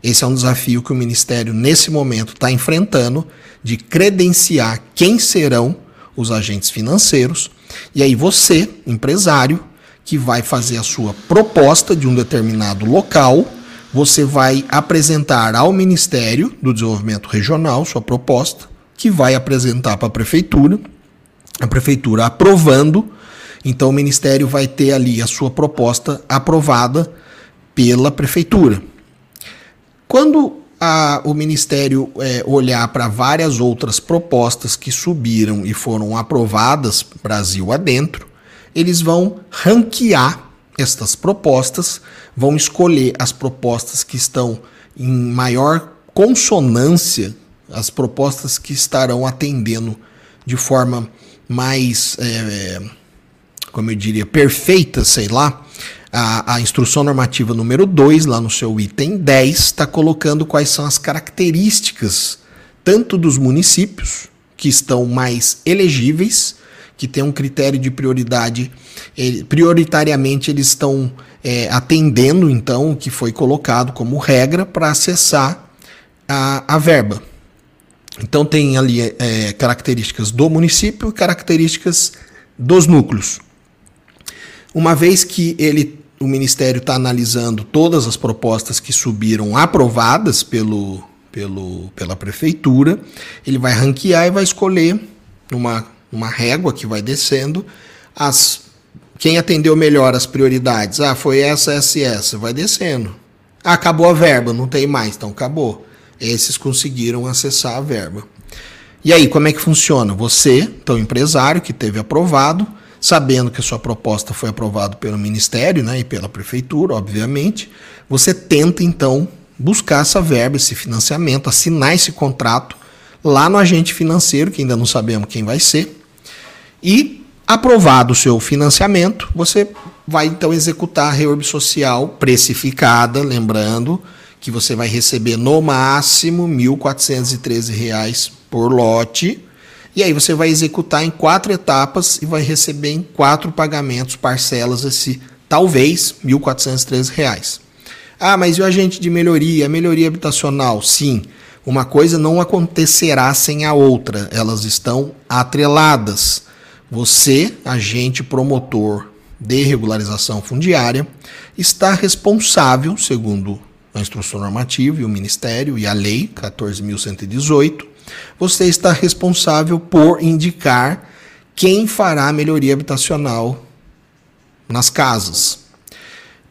Esse 0.00 0.22
é 0.22 0.26
um 0.28 0.34
desafio 0.34 0.84
que 0.84 0.92
o 0.92 0.96
Ministério, 0.96 1.52
nesse 1.52 1.90
momento, 1.90 2.34
está 2.34 2.48
enfrentando 2.48 3.26
de 3.60 3.76
credenciar 3.76 4.80
quem 4.94 5.18
serão 5.18 5.74
os 6.16 6.30
agentes 6.30 6.70
financeiros 6.70 7.50
e 7.94 8.02
aí 8.02 8.14
você, 8.14 8.68
empresário, 8.86 9.62
que 10.04 10.16
vai 10.16 10.42
fazer 10.42 10.76
a 10.76 10.82
sua 10.82 11.14
proposta 11.26 11.96
de 11.96 12.06
um 12.06 12.14
determinado 12.14 12.86
local, 12.86 13.46
você 13.92 14.24
vai 14.24 14.64
apresentar 14.68 15.54
ao 15.54 15.72
Ministério 15.72 16.54
do 16.62 16.72
Desenvolvimento 16.72 17.28
Regional 17.28 17.84
sua 17.84 18.00
proposta, 18.00 18.68
que 18.96 19.10
vai 19.10 19.34
apresentar 19.34 19.96
para 19.96 20.06
a 20.06 20.10
prefeitura, 20.10 20.78
a 21.60 21.66
prefeitura 21.66 22.26
aprovando, 22.26 23.10
então 23.64 23.88
o 23.88 23.92
Ministério 23.92 24.46
vai 24.46 24.68
ter 24.68 24.92
ali 24.92 25.20
a 25.20 25.26
sua 25.26 25.50
proposta 25.50 26.22
aprovada 26.28 27.10
pela 27.74 28.10
prefeitura. 28.10 28.80
Quando 30.06 30.60
a, 30.80 31.22
o 31.24 31.32
Ministério 31.32 32.10
é, 32.18 32.42
olhar 32.46 32.86
para 32.88 33.08
várias 33.08 33.60
outras 33.60 33.98
propostas 33.98 34.76
que 34.76 34.92
subiram 34.92 35.64
e 35.64 35.72
foram 35.72 36.16
aprovadas 36.16 37.04
Brasil 37.22 37.72
adentro, 37.72 38.26
eles 38.74 39.00
vão 39.00 39.40
ranquear 39.50 40.50
estas 40.78 41.14
propostas, 41.14 42.00
vão 42.36 42.54
escolher 42.54 43.14
as 43.18 43.32
propostas 43.32 44.04
que 44.04 44.16
estão 44.16 44.60
em 44.96 45.08
maior 45.08 45.92
consonância, 46.12 47.34
as 47.72 47.88
propostas 47.90 48.58
que 48.58 48.72
estarão 48.72 49.26
atendendo 49.26 49.98
de 50.44 50.56
forma 50.56 51.08
mais, 51.48 52.16
é, 52.18 52.82
como 53.72 53.90
eu 53.90 53.96
diria, 53.96 54.26
perfeita, 54.26 55.04
sei 55.04 55.28
lá, 55.28 55.65
a, 56.18 56.54
a 56.54 56.60
instrução 56.62 57.04
normativa 57.04 57.52
número 57.52 57.84
2, 57.84 58.24
lá 58.24 58.40
no 58.40 58.48
seu 58.48 58.80
item 58.80 59.18
10, 59.18 59.58
está 59.58 59.86
colocando 59.86 60.46
quais 60.46 60.70
são 60.70 60.86
as 60.86 60.96
características 60.96 62.38
tanto 62.82 63.18
dos 63.18 63.36
municípios, 63.36 64.28
que 64.56 64.66
estão 64.66 65.04
mais 65.04 65.58
elegíveis, 65.66 66.56
que 66.96 67.06
tem 67.06 67.22
um 67.22 67.30
critério 67.30 67.78
de 67.78 67.90
prioridade, 67.90 68.72
prioritariamente 69.50 70.50
eles 70.50 70.68
estão 70.68 71.12
é, 71.44 71.68
atendendo 71.68 72.48
então 72.48 72.92
o 72.92 72.96
que 72.96 73.10
foi 73.10 73.30
colocado 73.30 73.92
como 73.92 74.16
regra 74.16 74.64
para 74.64 74.90
acessar 74.90 75.68
a, 76.26 76.76
a 76.76 76.78
verba. 76.78 77.22
Então 78.22 78.42
tem 78.42 78.78
ali 78.78 79.02
é, 79.02 79.52
características 79.52 80.30
do 80.30 80.48
município 80.48 81.10
e 81.10 81.12
características 81.12 82.14
dos 82.58 82.86
núcleos. 82.86 83.40
Uma 84.72 84.94
vez 84.94 85.24
que 85.24 85.54
ele 85.58 86.05
o 86.20 86.26
Ministério 86.26 86.78
está 86.78 86.94
analisando 86.94 87.64
todas 87.64 88.06
as 88.06 88.16
propostas 88.16 88.80
que 88.80 88.92
subiram 88.92 89.56
aprovadas 89.56 90.42
pelo, 90.42 91.02
pelo, 91.30 91.90
pela 91.94 92.16
Prefeitura. 92.16 92.98
Ele 93.46 93.58
vai 93.58 93.72
ranquear 93.72 94.26
e 94.26 94.30
vai 94.30 94.42
escolher 94.42 94.98
uma, 95.52 95.86
uma 96.10 96.28
régua 96.28 96.72
que 96.72 96.86
vai 96.86 97.02
descendo 97.02 97.64
as 98.14 98.66
quem 99.18 99.38
atendeu 99.38 99.74
melhor 99.74 100.14
as 100.14 100.26
prioridades. 100.26 101.00
Ah, 101.00 101.14
foi 101.14 101.40
essa, 101.40 101.72
essa 101.72 101.98
e 101.98 102.02
essa. 102.02 102.36
Vai 102.36 102.52
descendo. 102.52 103.14
Ah, 103.64 103.72
acabou 103.72 104.08
a 104.08 104.12
verba, 104.12 104.52
não 104.52 104.68
tem 104.68 104.86
mais, 104.86 105.16
então 105.16 105.30
acabou. 105.30 105.86
Esses 106.20 106.56
conseguiram 106.56 107.26
acessar 107.26 107.76
a 107.76 107.80
verba. 107.80 108.24
E 109.04 109.12
aí, 109.12 109.28
como 109.28 109.48
é 109.48 109.52
que 109.52 109.60
funciona? 109.60 110.14
Você, 110.14 110.58
então 110.60 110.98
empresário 110.98 111.60
que 111.60 111.72
teve 111.72 111.98
aprovado, 111.98 112.66
sabendo 113.06 113.52
que 113.52 113.60
a 113.60 113.62
sua 113.62 113.78
proposta 113.78 114.34
foi 114.34 114.48
aprovada 114.48 114.96
pelo 114.96 115.16
Ministério 115.16 115.80
né, 115.80 116.00
e 116.00 116.02
pela 116.02 116.28
Prefeitura, 116.28 116.92
obviamente, 116.92 117.70
você 118.10 118.34
tenta 118.34 118.82
então 118.82 119.28
buscar 119.56 120.00
essa 120.00 120.20
verba, 120.20 120.56
esse 120.56 120.74
financiamento, 120.74 121.48
assinar 121.48 121.94
esse 121.94 122.10
contrato 122.10 122.76
lá 123.22 123.48
no 123.48 123.58
agente 123.58 123.94
financeiro, 123.94 124.50
que 124.50 124.62
ainda 124.62 124.74
não 124.74 124.84
sabemos 124.84 125.28
quem 125.28 125.44
vai 125.44 125.60
ser, 125.60 126.02
e 126.82 127.24
aprovado 127.46 128.12
o 128.12 128.16
seu 128.16 128.40
financiamento, 128.40 129.28
você 129.36 129.68
vai 130.04 130.26
então 130.26 130.52
executar 130.52 131.06
a 131.06 131.12
reorb 131.12 131.44
social 131.44 132.08
precificada, 132.08 133.22
lembrando 133.22 134.02
que 134.40 134.50
você 134.50 134.74
vai 134.74 134.88
receber 134.88 135.36
no 135.36 135.62
máximo 135.62 136.48
R$ 136.48 136.56
1.413 136.56 138.32
por 138.50 138.72
lote, 138.72 139.45
e 139.96 140.02
aí 140.02 140.12
você 140.12 140.34
vai 140.34 140.50
executar 140.50 141.02
em 141.02 141.10
quatro 141.10 141.50
etapas 141.50 142.18
e 142.20 142.26
vai 142.26 142.42
receber 142.42 142.90
em 142.90 143.02
quatro 143.02 143.50
pagamentos, 143.50 144.14
parcelas, 144.14 144.84
esse 144.84 145.22
talvez 145.48 146.14
R$ 146.22 146.32
1.413. 146.32 147.60
Ah, 148.20 148.36
mas 148.36 148.58
e 148.58 148.60
o 148.60 148.64
agente 148.64 149.00
de 149.00 149.08
melhoria, 149.08 149.70
melhoria 149.70 150.06
habitacional? 150.06 150.82
Sim, 150.82 151.22
Uma 151.64 151.84
coisa 151.84 152.16
não 152.16 152.40
acontecerá 152.40 153.34
sem 153.34 153.64
a 153.64 153.72
outra, 153.72 154.28
elas 154.30 154.64
estão 154.64 155.12
atreladas. 155.28 156.42
Você, 156.88 157.52
agente 157.64 158.22
promotor 158.22 159.08
de 159.40 159.64
regularização 159.64 160.40
fundiária, 160.40 161.04
está 161.58 161.92
responsável, 161.92 162.96
segundo 162.96 163.58
a 163.92 164.00
instrução 164.00 164.38
normativa 164.38 165.00
e 165.00 165.04
o 165.04 165.08
Ministério 165.08 165.76
e 165.76 165.86
a 165.86 165.92
Lei 165.92 166.30
14.118, 166.36 167.95
você 168.38 168.64
está 168.66 168.92
responsável 168.92 169.78
por 169.78 170.22
indicar 170.22 171.10
quem 171.54 171.86
fará 171.86 172.28
a 172.28 172.32
melhoria 172.32 172.74
habitacional 172.74 173.64
nas 174.68 174.90
casas. 174.90 175.60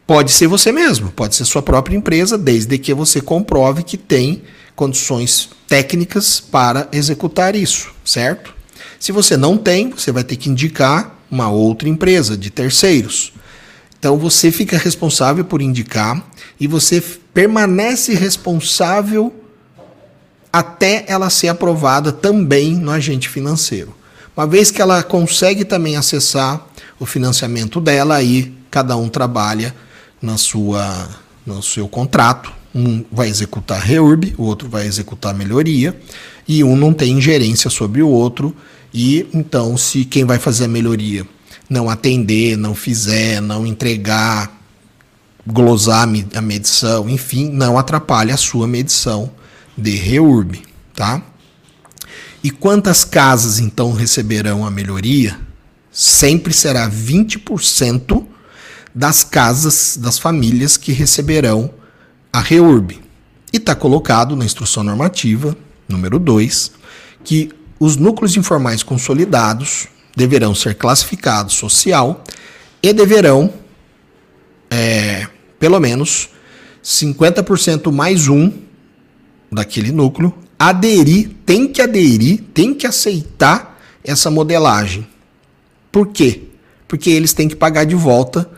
Pode 0.06 0.32
ser 0.32 0.46
você 0.46 0.70
mesmo, 0.70 1.10
pode 1.10 1.34
ser 1.34 1.44
sua 1.44 1.62
própria 1.62 1.96
empresa, 1.96 2.38
desde 2.38 2.78
que 2.78 2.94
você 2.94 3.20
comprove 3.20 3.82
que 3.82 3.96
tem 3.96 4.42
condições 4.74 5.50
técnicas 5.66 6.38
para 6.38 6.88
executar 6.92 7.56
isso, 7.56 7.92
certo? 8.04 8.54
Se 9.00 9.10
você 9.10 9.36
não 9.36 9.56
tem, 9.56 9.90
você 9.90 10.12
vai 10.12 10.22
ter 10.22 10.36
que 10.36 10.48
indicar 10.48 11.18
uma 11.30 11.50
outra 11.50 11.88
empresa 11.88 12.36
de 12.36 12.50
terceiros. 12.50 13.32
Então 13.98 14.16
você 14.16 14.52
fica 14.52 14.78
responsável 14.78 15.44
por 15.44 15.60
indicar 15.60 16.24
e 16.60 16.66
você 16.66 17.02
permanece 17.34 18.14
responsável 18.14 19.32
até 20.58 21.04
ela 21.06 21.28
ser 21.28 21.48
aprovada 21.48 22.10
também 22.10 22.74
no 22.74 22.90
agente 22.90 23.28
financeiro. 23.28 23.94
Uma 24.34 24.46
vez 24.46 24.70
que 24.70 24.80
ela 24.80 25.02
consegue 25.02 25.66
também 25.66 25.98
acessar 25.98 26.66
o 26.98 27.04
financiamento 27.04 27.78
dela, 27.78 28.16
aí 28.16 28.54
cada 28.70 28.96
um 28.96 29.06
trabalha 29.06 29.76
na 30.20 30.38
sua, 30.38 31.10
no 31.44 31.62
seu 31.62 31.86
contrato. 31.86 32.50
Um 32.74 33.04
vai 33.12 33.28
executar 33.28 33.82
reurb, 33.82 34.34
o 34.38 34.44
outro 34.44 34.66
vai 34.66 34.86
executar 34.86 35.34
melhoria, 35.34 35.94
e 36.48 36.64
um 36.64 36.74
não 36.74 36.94
tem 36.94 37.12
ingerência 37.12 37.68
sobre 37.68 38.02
o 38.02 38.08
outro. 38.08 38.56
E 38.94 39.28
então, 39.34 39.76
se 39.76 40.06
quem 40.06 40.24
vai 40.24 40.38
fazer 40.38 40.64
a 40.64 40.68
melhoria 40.68 41.26
não 41.68 41.90
atender, 41.90 42.56
não 42.56 42.74
fizer, 42.74 43.42
não 43.42 43.66
entregar, 43.66 44.58
glosar 45.46 46.08
a 46.34 46.40
medição, 46.40 47.10
enfim, 47.10 47.50
não 47.50 47.76
atrapalha 47.76 48.32
a 48.32 48.38
sua 48.38 48.66
medição 48.66 49.30
de 49.76 49.90
reurb, 49.96 50.62
tá? 50.94 51.22
E 52.42 52.50
quantas 52.50 53.04
casas 53.04 53.58
então 53.58 53.92
receberão 53.92 54.64
a 54.64 54.70
melhoria? 54.70 55.38
Sempre 55.90 56.52
será 56.52 56.88
20% 56.90 58.24
das 58.94 59.24
casas 59.24 59.98
das 60.00 60.18
famílias 60.18 60.76
que 60.76 60.92
receberão 60.92 61.70
a 62.32 62.40
REURB. 62.40 63.00
E 63.52 63.56
está 63.56 63.74
colocado 63.74 64.36
na 64.36 64.44
instrução 64.44 64.82
normativa, 64.82 65.56
número 65.88 66.18
2, 66.18 66.72
que 67.24 67.50
os 67.78 67.96
núcleos 67.96 68.36
informais 68.36 68.82
consolidados 68.82 69.88
deverão 70.16 70.54
ser 70.54 70.76
classificados 70.76 71.54
social 71.54 72.24
e 72.82 72.92
deverão, 72.92 73.52
é, 74.70 75.26
pelo 75.58 75.78
menos, 75.78 76.30
50% 76.82 77.90
mais 77.90 78.28
um 78.28 78.52
daquele 79.50 79.92
núcleo 79.92 80.32
aderir, 80.58 81.30
tem 81.44 81.68
que 81.68 81.82
aderir, 81.82 82.42
tem 82.54 82.74
que 82.74 82.86
aceitar 82.86 83.78
essa 84.02 84.30
modelagem. 84.30 85.06
Por 85.92 86.08
quê? 86.08 86.42
Porque 86.88 87.10
eles 87.10 87.32
têm 87.32 87.48
que 87.48 87.56
pagar 87.56 87.84
de 87.84 87.94
volta 87.94 88.50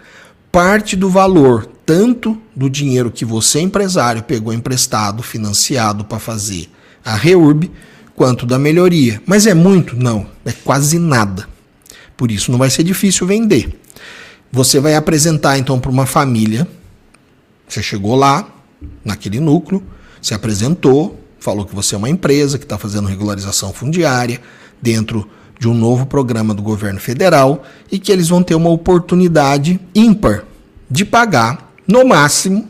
parte 0.50 0.96
do 0.96 1.10
valor, 1.10 1.66
tanto 1.84 2.40
do 2.54 2.70
dinheiro 2.70 3.10
que 3.10 3.24
você, 3.24 3.60
empresário, 3.60 4.22
pegou 4.22 4.52
emprestado, 4.52 5.22
financiado 5.22 6.04
para 6.04 6.18
fazer 6.18 6.68
a 7.04 7.14
REURB, 7.14 7.70
quanto 8.14 8.44
da 8.44 8.58
melhoria. 8.58 9.22
Mas 9.24 9.46
é 9.46 9.54
muito? 9.54 9.96
Não, 9.96 10.26
é 10.44 10.52
quase 10.52 10.98
nada. 10.98 11.48
Por 12.16 12.30
isso 12.30 12.50
não 12.50 12.58
vai 12.58 12.70
ser 12.70 12.82
difícil 12.82 13.26
vender. 13.26 13.78
Você 14.50 14.80
vai 14.80 14.94
apresentar 14.94 15.58
então 15.58 15.78
para 15.78 15.90
uma 15.90 16.06
família. 16.06 16.66
Você 17.68 17.82
chegou 17.82 18.16
lá, 18.16 18.48
naquele 19.04 19.38
núcleo, 19.38 19.82
se 20.20 20.34
apresentou, 20.34 21.18
falou 21.38 21.64
que 21.64 21.74
você 21.74 21.94
é 21.94 21.98
uma 21.98 22.08
empresa 22.08 22.58
que 22.58 22.64
está 22.64 22.78
fazendo 22.78 23.08
regularização 23.08 23.72
fundiária 23.72 24.40
dentro 24.80 25.28
de 25.58 25.68
um 25.68 25.74
novo 25.74 26.06
programa 26.06 26.54
do 26.54 26.62
governo 26.62 27.00
federal 27.00 27.64
e 27.90 27.98
que 27.98 28.12
eles 28.12 28.28
vão 28.28 28.42
ter 28.42 28.54
uma 28.54 28.70
oportunidade 28.70 29.80
ímpar 29.94 30.44
de 30.90 31.04
pagar, 31.04 31.72
no 31.86 32.04
máximo, 32.04 32.68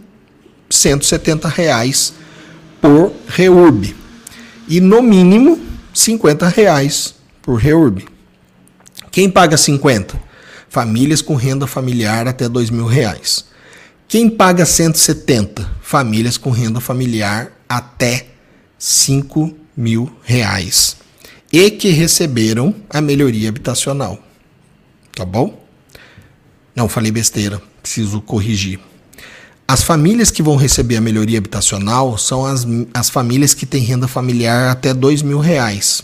170 0.71 1.49
reais 1.49 2.15
por 2.81 3.13
reurb 3.27 3.95
e 4.69 4.81
no 4.81 5.03
mínimo 5.03 5.59
50 5.95 6.49
reais 6.49 7.15
por 7.43 7.57
reurb. 7.57 8.07
Quem 9.11 9.31
paga 9.31 9.57
50? 9.57 10.21
Famílias 10.69 11.23
com 11.23 11.35
renda 11.35 11.67
familiar 11.67 12.29
até 12.29 12.49
dois 12.49 12.71
mil 12.71 12.87
reais. 12.87 13.48
Quem 14.09 14.31
paga 14.31 14.65
170? 14.65 15.71
Famílias 15.83 16.39
com 16.39 16.51
renda 16.51 16.81
familiar 16.81 17.53
até 17.69 18.29
5 18.79 19.55
mil 19.77 20.11
reais 20.25 20.97
e 21.53 21.71
que 21.71 21.91
receberam 21.91 22.75
a 22.89 23.03
melhoria 23.03 23.51
habitacional. 23.51 24.19
Tá 25.15 25.27
bom? 25.27 25.63
Não, 26.75 26.89
falei 26.89 27.13
besteira, 27.13 27.61
preciso 27.83 28.23
corrigir. 28.23 28.81
As 29.67 29.83
famílias 29.83 30.31
que 30.31 30.43
vão 30.43 30.57
receber 30.57 30.97
a 30.97 31.03
melhoria 31.03 31.37
habitacional 31.37 32.17
são 32.17 32.47
as, 32.47 32.67
as 32.95 33.11
famílias 33.11 33.53
que 33.53 33.67
têm 33.67 33.83
renda 33.83 34.09
familiar 34.09 34.71
até 34.71 34.95
dois 34.95 35.21
mil 35.21 35.39
reais. 35.39 36.03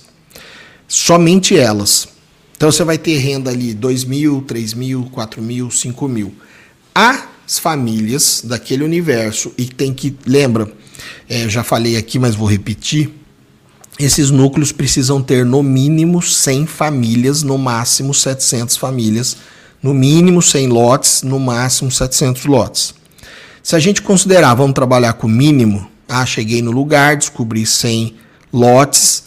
Somente 0.86 1.56
elas. 1.56 2.06
Então 2.54 2.70
você 2.70 2.84
vai 2.84 2.98
ter 2.98 3.16
renda 3.16 3.50
ali 3.50 3.72
dois 3.72 4.04
mil, 4.04 4.42
três 4.42 4.74
mil, 4.74 5.08
quatro 5.10 5.40
mil, 5.40 5.70
cinco 5.70 6.06
mil. 6.06 6.34
As 6.94 7.33
famílias 7.46 8.42
daquele 8.44 8.84
universo 8.84 9.52
e 9.56 9.66
tem 9.66 9.92
que 9.92 10.16
lembra, 10.26 10.70
é, 11.28 11.48
já 11.48 11.62
falei 11.62 11.96
aqui, 11.96 12.18
mas 12.18 12.34
vou 12.34 12.48
repetir 12.48 13.12
esses 13.98 14.30
núcleos 14.30 14.72
precisam 14.72 15.22
ter 15.22 15.44
no 15.44 15.62
mínimo 15.62 16.20
100 16.20 16.66
famílias, 16.66 17.42
no 17.42 17.56
máximo 17.56 18.12
700 18.12 18.76
famílias, 18.76 19.36
no 19.82 19.94
mínimo 19.94 20.42
100 20.42 20.68
lotes, 20.68 21.22
no 21.22 21.38
máximo 21.38 21.90
700 21.90 22.44
lotes. 22.46 22.94
Se 23.62 23.76
a 23.76 23.78
gente 23.78 24.02
considerar, 24.02 24.54
vamos 24.54 24.74
trabalhar 24.74 25.12
com 25.14 25.26
o 25.26 25.30
mínimo, 25.30 25.88
ah, 26.08 26.26
cheguei 26.26 26.60
no 26.60 26.72
lugar, 26.72 27.16
descobri 27.16 27.64
100 27.64 28.16
lotes, 28.52 29.24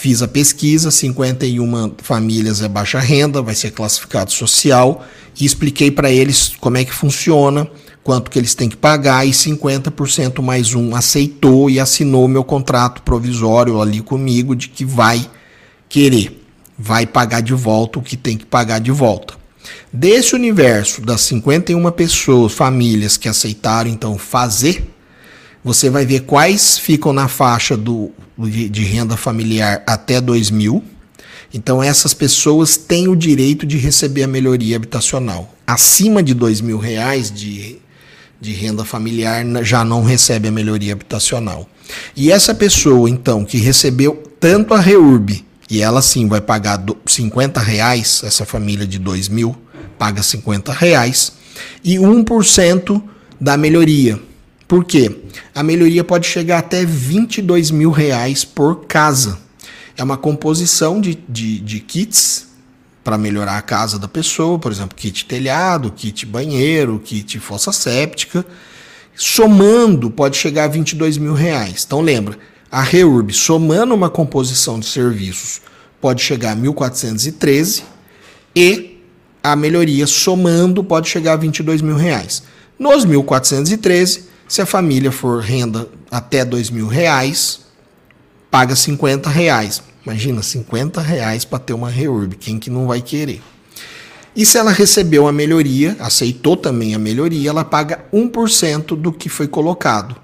fiz 0.00 0.22
a 0.22 0.28
pesquisa, 0.28 0.90
51 0.90 1.92
famílias 1.98 2.62
é 2.62 2.68
baixa 2.68 2.98
renda, 2.98 3.42
vai 3.42 3.54
ser 3.54 3.70
classificado 3.70 4.32
social, 4.32 5.04
e 5.38 5.44
expliquei 5.44 5.90
para 5.90 6.10
eles 6.10 6.54
como 6.58 6.78
é 6.78 6.86
que 6.86 6.94
funciona, 6.94 7.70
quanto 8.02 8.30
que 8.30 8.38
eles 8.38 8.54
têm 8.54 8.70
que 8.70 8.78
pagar 8.78 9.26
e 9.26 9.30
50% 9.30 10.40
mais 10.40 10.74
um 10.74 10.96
aceitou 10.96 11.68
e 11.68 11.78
assinou 11.78 12.26
meu 12.26 12.42
contrato 12.42 13.02
provisório 13.02 13.78
ali 13.78 14.00
comigo 14.00 14.56
de 14.56 14.70
que 14.70 14.86
vai 14.86 15.30
querer, 15.86 16.46
vai 16.78 17.06
pagar 17.06 17.42
de 17.42 17.52
volta 17.52 17.98
o 17.98 18.02
que 18.02 18.16
tem 18.16 18.38
que 18.38 18.46
pagar 18.46 18.78
de 18.78 18.90
volta. 18.90 19.34
Desse 19.92 20.34
universo 20.34 21.02
das 21.02 21.20
51 21.20 21.90
pessoas, 21.90 22.54
famílias 22.54 23.18
que 23.18 23.28
aceitaram 23.28 23.90
então 23.90 24.16
fazer, 24.16 24.82
você 25.62 25.90
vai 25.90 26.06
ver 26.06 26.20
quais 26.20 26.78
ficam 26.78 27.12
na 27.12 27.28
faixa 27.28 27.76
do, 27.76 28.10
de, 28.38 28.68
de 28.68 28.84
renda 28.84 29.16
familiar 29.16 29.82
até 29.86 30.20
2 30.20 30.50
mil. 30.50 30.82
Então 31.52 31.82
essas 31.82 32.14
pessoas 32.14 32.76
têm 32.76 33.08
o 33.08 33.16
direito 33.16 33.66
de 33.66 33.76
receber 33.76 34.22
a 34.22 34.28
melhoria 34.28 34.76
habitacional. 34.76 35.54
Acima 35.66 36.22
de 36.22 36.32
dois 36.34 36.60
mil 36.60 36.78
reais 36.78 37.30
de 37.30 37.80
de 38.40 38.52
renda 38.52 38.84
familiar 38.84 39.44
já 39.62 39.84
não 39.84 40.02
recebe 40.02 40.48
a 40.48 40.50
melhoria 40.50 40.94
habitacional. 40.94 41.68
E 42.16 42.32
essa 42.32 42.54
pessoa, 42.54 43.10
então, 43.10 43.44
que 43.44 43.58
recebeu 43.58 44.22
tanto 44.40 44.72
a 44.72 44.80
REURB, 44.80 45.44
e 45.68 45.82
ela 45.82 46.00
sim 46.00 46.26
vai 46.26 46.40
pagar 46.40 46.82
50 47.06 47.60
reais, 47.60 48.22
essa 48.24 48.46
família 48.46 48.86
de 48.86 48.98
2 48.98 49.28
mil 49.28 49.54
paga 49.98 50.22
50 50.22 50.72
reais, 50.72 51.32
e 51.84 51.96
1% 51.96 53.02
da 53.38 53.56
melhoria. 53.56 54.18
Por 54.70 54.84
quê? 54.84 55.10
A 55.52 55.64
melhoria 55.64 56.04
pode 56.04 56.28
chegar 56.28 56.58
até 56.58 56.84
22 56.84 57.72
mil 57.72 57.90
reais 57.90 58.44
por 58.44 58.84
casa. 58.86 59.36
É 59.96 60.04
uma 60.04 60.16
composição 60.16 61.00
de, 61.00 61.18
de, 61.28 61.58
de 61.58 61.80
kits 61.80 62.46
para 63.02 63.18
melhorar 63.18 63.58
a 63.58 63.62
casa 63.62 63.98
da 63.98 64.06
pessoa, 64.06 64.60
por 64.60 64.70
exemplo, 64.70 64.96
kit 64.96 65.24
telhado, 65.24 65.90
kit 65.90 66.24
banheiro, 66.24 67.00
kit 67.04 67.40
fossa 67.40 67.72
séptica. 67.72 68.46
Somando, 69.16 70.08
pode 70.08 70.36
chegar 70.36 70.66
a 70.66 70.68
22 70.68 71.18
mil 71.18 71.34
reais. 71.34 71.82
Então 71.84 72.00
lembra, 72.00 72.38
a 72.70 72.80
REURB, 72.80 73.32
somando 73.32 73.92
uma 73.92 74.08
composição 74.08 74.78
de 74.78 74.86
serviços, 74.86 75.60
pode 76.00 76.22
chegar 76.22 76.52
a 76.52 76.56
1.413 76.56 77.82
e 78.54 79.02
a 79.42 79.56
melhoria 79.56 80.06
somando 80.06 80.84
pode 80.84 81.08
chegar 81.08 81.32
a 81.32 81.36
22 81.36 81.82
mil 81.82 81.96
reais. 81.96 82.44
Nos 82.78 83.04
1.413, 83.04 84.29
se 84.50 84.60
a 84.60 84.66
família 84.66 85.12
for 85.12 85.40
renda 85.40 85.88
até 86.10 86.44
2 86.44 86.70
mil 86.70 86.88
reais, 86.88 87.60
paga 88.50 88.74
50 88.74 89.30
reais. 89.30 89.80
Imagina, 90.04 90.42
50 90.42 91.00
reais 91.00 91.44
para 91.44 91.60
ter 91.60 91.72
uma 91.72 91.88
reurb, 91.88 92.34
quem 92.34 92.58
que 92.58 92.68
não 92.68 92.88
vai 92.88 93.00
querer? 93.00 93.40
E 94.34 94.44
se 94.44 94.58
ela 94.58 94.72
recebeu 94.72 95.28
a 95.28 95.32
melhoria, 95.32 95.96
aceitou 96.00 96.56
também 96.56 96.96
a 96.96 96.98
melhoria, 96.98 97.48
ela 97.48 97.64
paga 97.64 98.04
1% 98.12 98.96
do 98.96 99.12
que 99.12 99.28
foi 99.28 99.46
colocado. 99.46 100.16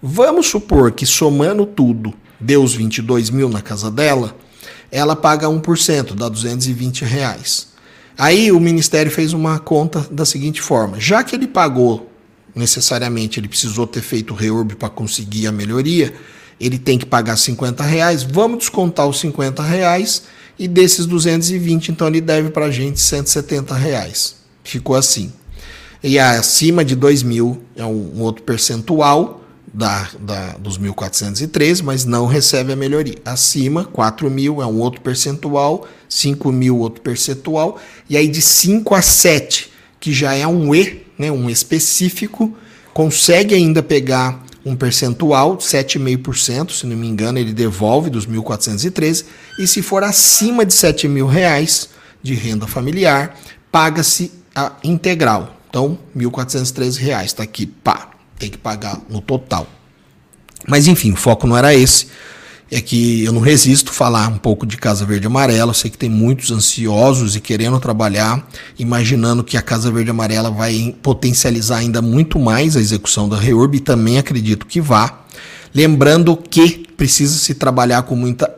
Vamos 0.00 0.46
supor 0.46 0.92
que 0.92 1.04
somando 1.04 1.66
tudo, 1.66 2.14
deu 2.38 2.62
os 2.62 2.74
22 2.74 3.30
mil 3.30 3.48
na 3.48 3.60
casa 3.60 3.90
dela, 3.90 4.36
ela 4.92 5.16
paga 5.16 5.48
1%, 5.48 6.14
dá 6.14 6.28
220 6.28 7.04
reais. 7.04 7.66
Aí 8.16 8.52
o 8.52 8.60
Ministério 8.60 9.10
fez 9.10 9.32
uma 9.32 9.58
conta 9.58 10.06
da 10.08 10.24
seguinte 10.24 10.62
forma: 10.62 11.00
já 11.00 11.24
que 11.24 11.34
ele 11.34 11.48
pagou 11.48 12.11
necessariamente, 12.54 13.40
ele 13.40 13.48
precisou 13.48 13.86
ter 13.86 14.02
feito 14.02 14.32
o 14.32 14.36
reurb 14.36 14.74
para 14.74 14.88
conseguir 14.88 15.46
a 15.46 15.52
melhoria, 15.52 16.14
ele 16.60 16.78
tem 16.78 16.98
que 16.98 17.06
pagar 17.06 17.36
50 17.36 17.82
reais, 17.82 18.22
vamos 18.22 18.58
descontar 18.58 19.06
os 19.06 19.18
50 19.20 19.62
reais 19.62 20.24
e 20.58 20.68
desses 20.68 21.06
220, 21.06 21.88
então 21.90 22.06
ele 22.06 22.20
deve 22.20 22.50
para 22.50 22.66
a 22.66 22.70
gente 22.70 23.00
170 23.00 23.74
reais. 23.74 24.36
Ficou 24.62 24.94
assim. 24.94 25.32
E 26.02 26.18
acima 26.18 26.84
de 26.84 26.94
2 26.94 27.22
mil 27.22 27.62
é 27.76 27.84
um, 27.84 28.12
um 28.16 28.20
outro 28.20 28.42
percentual 28.42 29.42
da, 29.72 30.10
da, 30.20 30.52
dos 30.58 30.78
1.413, 30.78 31.82
mas 31.82 32.04
não 32.04 32.26
recebe 32.26 32.72
a 32.72 32.76
melhoria. 32.76 33.16
Acima, 33.24 33.84
4 33.84 34.30
mil 34.30 34.60
é 34.60 34.66
um 34.66 34.78
outro 34.78 35.00
percentual, 35.00 35.86
5 36.08 36.52
mil 36.52 36.78
outro 36.78 37.00
percentual, 37.00 37.80
e 38.08 38.16
aí 38.16 38.28
de 38.28 38.42
5 38.42 38.94
a 38.94 39.00
7, 39.00 39.71
que 40.02 40.12
já 40.12 40.34
é 40.34 40.44
um 40.44 40.74
E, 40.74 41.06
né, 41.16 41.30
um 41.30 41.48
específico, 41.48 42.52
consegue 42.92 43.54
ainda 43.54 43.84
pegar 43.84 44.44
um 44.66 44.74
percentual, 44.74 45.58
7,5%, 45.58 46.72
se 46.72 46.86
não 46.88 46.96
me 46.96 47.06
engano, 47.06 47.38
ele 47.38 47.52
devolve 47.52 48.10
dos 48.10 48.26
1.413, 48.26 49.24
e 49.60 49.66
se 49.66 49.80
for 49.80 50.02
acima 50.02 50.66
de 50.66 50.74
7 50.74 51.06
mil 51.06 51.28
reais 51.28 51.90
de 52.20 52.34
renda 52.34 52.66
familiar, 52.66 53.38
paga-se 53.70 54.32
a 54.52 54.72
integral. 54.82 55.56
Então, 55.70 55.96
1.413 56.16 56.96
reais 56.98 57.26
está 57.26 57.44
aqui, 57.44 57.66
pá, 57.66 58.10
tem 58.40 58.50
que 58.50 58.58
pagar 58.58 59.00
no 59.08 59.20
total. 59.20 59.68
Mas 60.66 60.88
enfim, 60.88 61.12
o 61.12 61.16
foco 61.16 61.46
não 61.46 61.56
era 61.56 61.72
esse 61.72 62.08
é 62.74 62.80
que 62.80 63.22
eu 63.22 63.34
não 63.34 63.42
resisto 63.42 63.92
falar 63.92 64.28
um 64.28 64.38
pouco 64.38 64.64
de 64.64 64.78
Casa 64.78 65.04
Verde 65.04 65.26
Amarela. 65.26 65.72
Eu 65.72 65.74
sei 65.74 65.90
que 65.90 65.98
tem 65.98 66.08
muitos 66.08 66.50
ansiosos 66.50 67.36
e 67.36 67.40
querendo 67.40 67.78
trabalhar, 67.78 68.48
imaginando 68.78 69.44
que 69.44 69.58
a 69.58 69.62
Casa 69.62 69.90
Verde 69.90 70.08
Amarela 70.08 70.50
vai 70.50 70.96
potencializar 71.02 71.76
ainda 71.76 72.00
muito 72.00 72.38
mais 72.38 72.74
a 72.74 72.80
execução 72.80 73.28
da 73.28 73.36
REURB 73.36 73.76
e 73.76 73.80
também 73.80 74.16
acredito 74.16 74.64
que 74.64 74.80
vá. 74.80 75.20
Lembrando 75.74 76.34
que 76.34 76.86
precisa 76.96 77.36
se 77.38 77.52
trabalhar 77.52 78.04
com 78.04 78.16
muita 78.16 78.50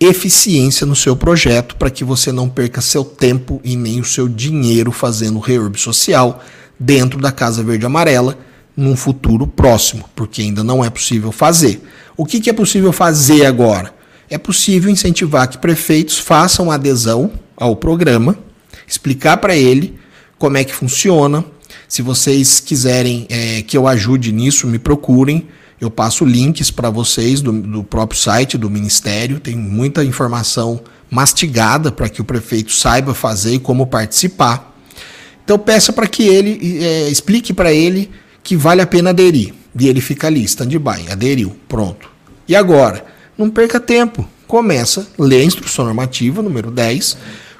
eficiência 0.00 0.84
no 0.84 0.96
seu 0.96 1.14
projeto 1.14 1.76
para 1.76 1.88
que 1.88 2.02
você 2.02 2.32
não 2.32 2.48
perca 2.48 2.80
seu 2.80 3.04
tempo 3.04 3.60
e 3.62 3.76
nem 3.76 4.00
o 4.00 4.04
seu 4.04 4.28
dinheiro 4.28 4.90
fazendo 4.90 5.38
REURB 5.38 5.78
social 5.78 6.42
dentro 6.80 7.20
da 7.20 7.30
Casa 7.30 7.62
Verde 7.62 7.86
Amarela 7.86 8.36
num 8.76 8.96
futuro 8.96 9.46
próximo, 9.46 10.04
porque 10.14 10.42
ainda 10.42 10.64
não 10.64 10.84
é 10.84 10.90
possível 10.90 11.30
fazer. 11.30 11.82
O 12.16 12.24
que, 12.24 12.40
que 12.40 12.50
é 12.50 12.52
possível 12.52 12.92
fazer 12.92 13.46
agora? 13.46 13.94
É 14.30 14.38
possível 14.38 14.90
incentivar 14.90 15.48
que 15.48 15.58
prefeitos 15.58 16.18
façam 16.18 16.70
adesão 16.70 17.32
ao 17.56 17.76
programa, 17.76 18.38
explicar 18.86 19.36
para 19.36 19.54
ele 19.54 19.98
como 20.38 20.56
é 20.56 20.64
que 20.64 20.74
funciona. 20.74 21.44
Se 21.86 22.00
vocês 22.00 22.58
quiserem 22.58 23.26
é, 23.28 23.62
que 23.62 23.76
eu 23.76 23.86
ajude 23.86 24.32
nisso, 24.32 24.66
me 24.66 24.78
procurem. 24.78 25.48
Eu 25.80 25.90
passo 25.90 26.24
links 26.24 26.70
para 26.70 26.88
vocês 26.88 27.40
do, 27.40 27.52
do, 27.52 27.84
próprio 27.84 28.18
site 28.18 28.56
do 28.56 28.70
Ministério. 28.70 29.40
Tem 29.40 29.56
muita 29.56 30.04
informação 30.04 30.80
mastigada 31.10 31.92
para 31.92 32.08
que 32.08 32.20
o 32.20 32.24
prefeito 32.24 32.72
saiba 32.72 33.14
fazer 33.14 33.54
e 33.54 33.58
como 33.58 33.86
participar. 33.86 34.74
Então 35.44 35.58
peça 35.58 35.92
para 35.92 36.06
que 36.06 36.22
ele 36.22 36.82
é, 36.82 37.08
explique 37.08 37.52
para 37.52 37.72
ele 37.72 38.10
que 38.42 38.56
vale 38.56 38.82
a 38.82 38.86
pena 38.86 39.10
aderir. 39.10 39.54
E 39.78 39.88
ele 39.88 40.00
fica 40.00 40.26
ali, 40.26 40.42
stand-by, 40.44 41.10
aderiu, 41.10 41.56
pronto. 41.68 42.10
E 42.46 42.54
agora? 42.54 43.04
Não 43.36 43.48
perca 43.48 43.80
tempo. 43.80 44.28
Começa, 44.46 45.06
lê 45.18 45.40
a 45.40 45.44
instrução 45.44 45.84
normativa, 45.84 46.42
número 46.42 46.70
10, 46.70 47.16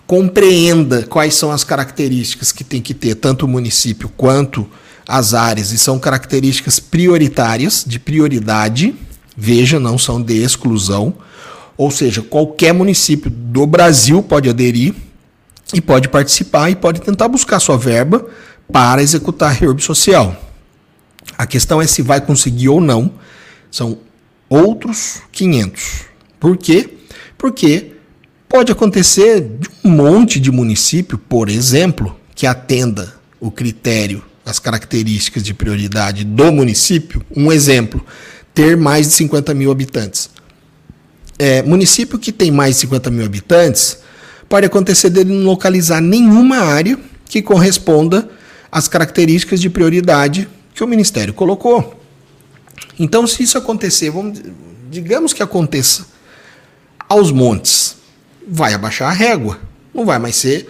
compreenda 0.07 1.05
quais 1.05 1.35
são 1.35 1.51
as 1.51 1.65
características 1.65 2.53
que 2.53 2.63
tem 2.63 2.83
que 2.83 2.93
ter 2.93 3.15
tanto 3.15 3.47
o 3.47 3.49
município 3.49 4.11
quanto 4.15 4.69
as 5.09 5.35
áreas, 5.35 5.73
e 5.73 5.79
são 5.79 5.99
características 5.99 6.79
prioritárias, 6.79 7.85
de 7.87 7.99
prioridade, 7.99 8.95
veja, 9.37 9.81
não 9.81 9.99
são 9.99 10.21
de 10.21 10.43
exclusão, 10.43 11.15
ou 11.77 11.91
seja, 11.91 12.23
qualquer 12.23 12.73
município 12.73 13.31
do 13.31 13.67
Brasil 13.67 14.23
pode 14.23 14.49
aderir 14.49 14.95
e 15.73 15.81
pode 15.81 16.09
participar 16.09 16.71
e 16.71 16.77
pode 16.77 17.01
tentar 17.01 17.29
buscar 17.29 17.59
sua 17.59 17.79
verba 17.79 18.25
para 18.71 19.03
executar 19.03 19.51
a 19.51 19.53
reurb 19.53 19.81
social. 19.81 20.37
A 21.37 21.47
questão 21.47 21.81
é 21.81 21.87
se 21.87 22.03
vai 22.03 22.21
conseguir 22.21 22.69
ou 22.69 22.81
não. 22.81 23.13
São 23.71 23.99
outros 24.49 25.23
500. 25.33 26.05
Por 26.39 26.57
quê? 26.57 26.91
Porque 27.39 27.93
pode 28.49 28.71
acontecer 28.71 29.41
de 29.41 29.69
um 29.83 29.91
monte 29.91 30.39
de 30.39 30.51
município, 30.51 31.17
por 31.17 31.49
exemplo, 31.49 32.15
que 32.35 32.47
atenda 32.47 33.15
o 33.41 33.51
critério, 33.51 34.23
as 34.45 34.59
características 34.59 35.43
de 35.43 35.55
prioridade 35.55 36.25
do 36.25 36.53
município. 36.53 37.25
Um 37.35 37.51
exemplo, 37.51 38.05
ter 38.55 38.77
mais 38.77 39.09
de 39.09 39.15
50 39.15 39.55
mil 39.55 39.71
habitantes. 39.71 40.31
É, 41.39 41.63
município 41.63 42.19
que 42.19 42.31
tem 42.31 42.51
mais 42.51 42.77
de 42.77 42.83
50 42.83 43.11
mil 43.11 43.25
habitantes, 43.25 43.99
pode 44.49 44.67
acontecer 44.67 45.11
dele 45.11 45.33
não 45.33 45.45
localizar 45.45 46.01
nenhuma 46.01 46.59
área 46.59 46.99
que 47.25 47.41
corresponda 47.41 48.29
às 48.71 48.87
características 48.87 49.61
de 49.61 49.71
prioridade 49.71 50.47
que 50.83 50.85
o 50.85 50.89
Ministério 50.89 51.33
colocou. 51.33 51.95
Então, 52.99 53.25
se 53.25 53.45
isso 53.45 53.57
acontecer, 53.57 54.11
vamos, 54.11 54.43
digamos 54.91 55.33
que 55.33 55.41
aconteça 55.41 56.07
aos 57.09 57.31
montes, 57.31 57.97
vai 58.49 58.75
abaixar 58.75 59.09
a 59.09 59.13
régua. 59.13 59.61
Não 59.95 60.05
vai 60.05 60.19
mais 60.19 60.35
ser. 60.35 60.69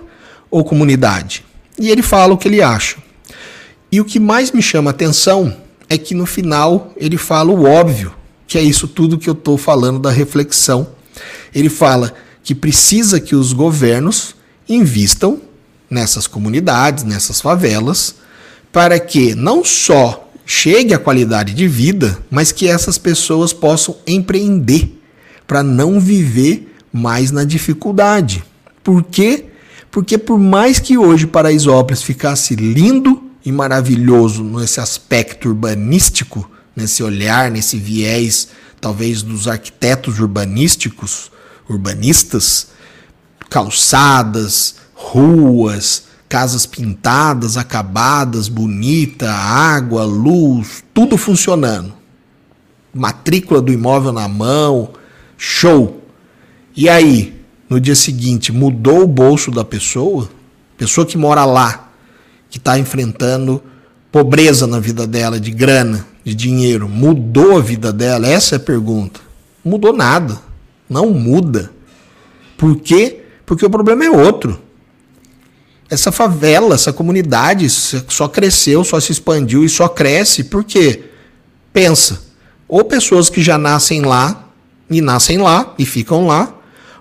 ou 0.49 0.63
comunidade? 0.63 1.43
E 1.77 1.89
ele 1.89 2.01
fala 2.01 2.33
o 2.33 2.37
que 2.37 2.47
ele 2.47 2.61
acha. 2.61 2.97
E 3.91 3.99
o 3.99 4.05
que 4.05 4.19
mais 4.19 4.51
me 4.51 4.61
chama 4.61 4.91
atenção 4.91 5.55
é 5.89 5.97
que 5.97 6.15
no 6.15 6.25
final 6.25 6.93
ele 6.95 7.17
fala 7.17 7.51
o 7.51 7.65
óbvio, 7.65 8.13
que 8.53 8.57
é 8.59 8.61
isso 8.61 8.87
tudo 8.87 9.17
que 9.17 9.27
eu 9.27 9.33
estou 9.33 9.57
falando 9.57 9.97
da 9.97 10.11
reflexão. 10.11 10.85
Ele 11.55 11.69
fala 11.69 12.13
que 12.43 12.53
precisa 12.53 13.19
que 13.19 13.35
os 13.35 13.51
governos 13.51 14.35
invistam 14.69 15.41
nessas 15.89 16.27
comunidades, 16.27 17.03
nessas 17.03 17.41
favelas, 17.41 18.13
para 18.71 18.99
que 18.99 19.33
não 19.33 19.65
só 19.65 20.29
chegue 20.45 20.93
a 20.93 20.99
qualidade 20.99 21.55
de 21.55 21.67
vida, 21.67 22.15
mas 22.29 22.51
que 22.51 22.67
essas 22.67 22.99
pessoas 22.99 23.51
possam 23.51 23.97
empreender 24.05 25.01
para 25.47 25.63
não 25.63 25.99
viver 25.99 26.75
mais 26.93 27.31
na 27.31 27.43
dificuldade. 27.45 28.43
Por 28.83 29.01
quê? 29.01 29.45
Porque 29.89 30.15
por 30.15 30.37
mais 30.37 30.77
que 30.77 30.95
hoje 30.95 31.25
Paraisópolis 31.25 32.03
ficasse 32.03 32.55
lindo 32.55 33.31
e 33.43 33.51
maravilhoso 33.51 34.43
nesse 34.43 34.79
aspecto 34.79 35.49
urbanístico, 35.49 36.47
nesse 36.75 37.03
olhar, 37.03 37.51
nesse 37.51 37.77
viés, 37.77 38.49
talvez 38.79 39.21
dos 39.21 39.47
arquitetos 39.47 40.19
urbanísticos, 40.19 41.31
urbanistas, 41.69 42.67
calçadas, 43.49 44.75
ruas, 44.93 46.05
casas 46.27 46.65
pintadas, 46.65 47.57
acabadas, 47.57 48.47
bonita, 48.47 49.31
água, 49.31 50.03
luz, 50.03 50.83
tudo 50.93 51.17
funcionando. 51.17 51.93
Matrícula 52.93 53.61
do 53.61 53.71
imóvel 53.71 54.11
na 54.11 54.27
mão, 54.27 54.93
show. 55.37 56.01
E 56.75 56.89
aí, 56.89 57.39
no 57.69 57.79
dia 57.79 57.95
seguinte, 57.95 58.51
mudou 58.51 59.03
o 59.03 59.07
bolso 59.07 59.51
da 59.51 59.63
pessoa? 59.63 60.29
Pessoa 60.77 61.05
que 61.05 61.17
mora 61.17 61.45
lá, 61.45 61.91
que 62.49 62.57
está 62.57 62.77
enfrentando 62.77 63.63
pobreza 64.11 64.67
na 64.67 64.79
vida 64.79 65.07
dela, 65.07 65.39
de 65.39 65.51
grana, 65.51 66.05
de 66.23 66.33
dinheiro, 66.33 66.87
mudou 66.87 67.57
a 67.57 67.61
vida 67.61 67.91
dela? 67.91 68.27
Essa 68.27 68.55
é 68.55 68.57
a 68.57 68.59
pergunta. 68.59 69.19
Mudou 69.63 69.93
nada. 69.93 70.39
Não 70.89 71.09
muda. 71.09 71.71
Por 72.57 72.77
quê? 72.77 73.23
Porque 73.45 73.65
o 73.65 73.69
problema 73.69 74.05
é 74.05 74.09
outro. 74.09 74.59
Essa 75.89 76.11
favela, 76.11 76.75
essa 76.75 76.93
comunidade 76.93 77.69
só 77.69 78.27
cresceu, 78.27 78.83
só 78.83 78.99
se 78.99 79.11
expandiu 79.11 79.63
e 79.63 79.69
só 79.69 79.87
cresce 79.87 80.45
porque, 80.45 81.03
pensa, 81.71 82.23
ou 82.67 82.83
pessoas 82.83 83.29
que 83.29 83.41
já 83.41 83.57
nascem 83.57 84.01
lá 84.01 84.49
e 84.89 85.01
nascem 85.01 85.37
lá 85.37 85.73
e 85.77 85.85
ficam 85.85 86.25
lá, 86.25 86.55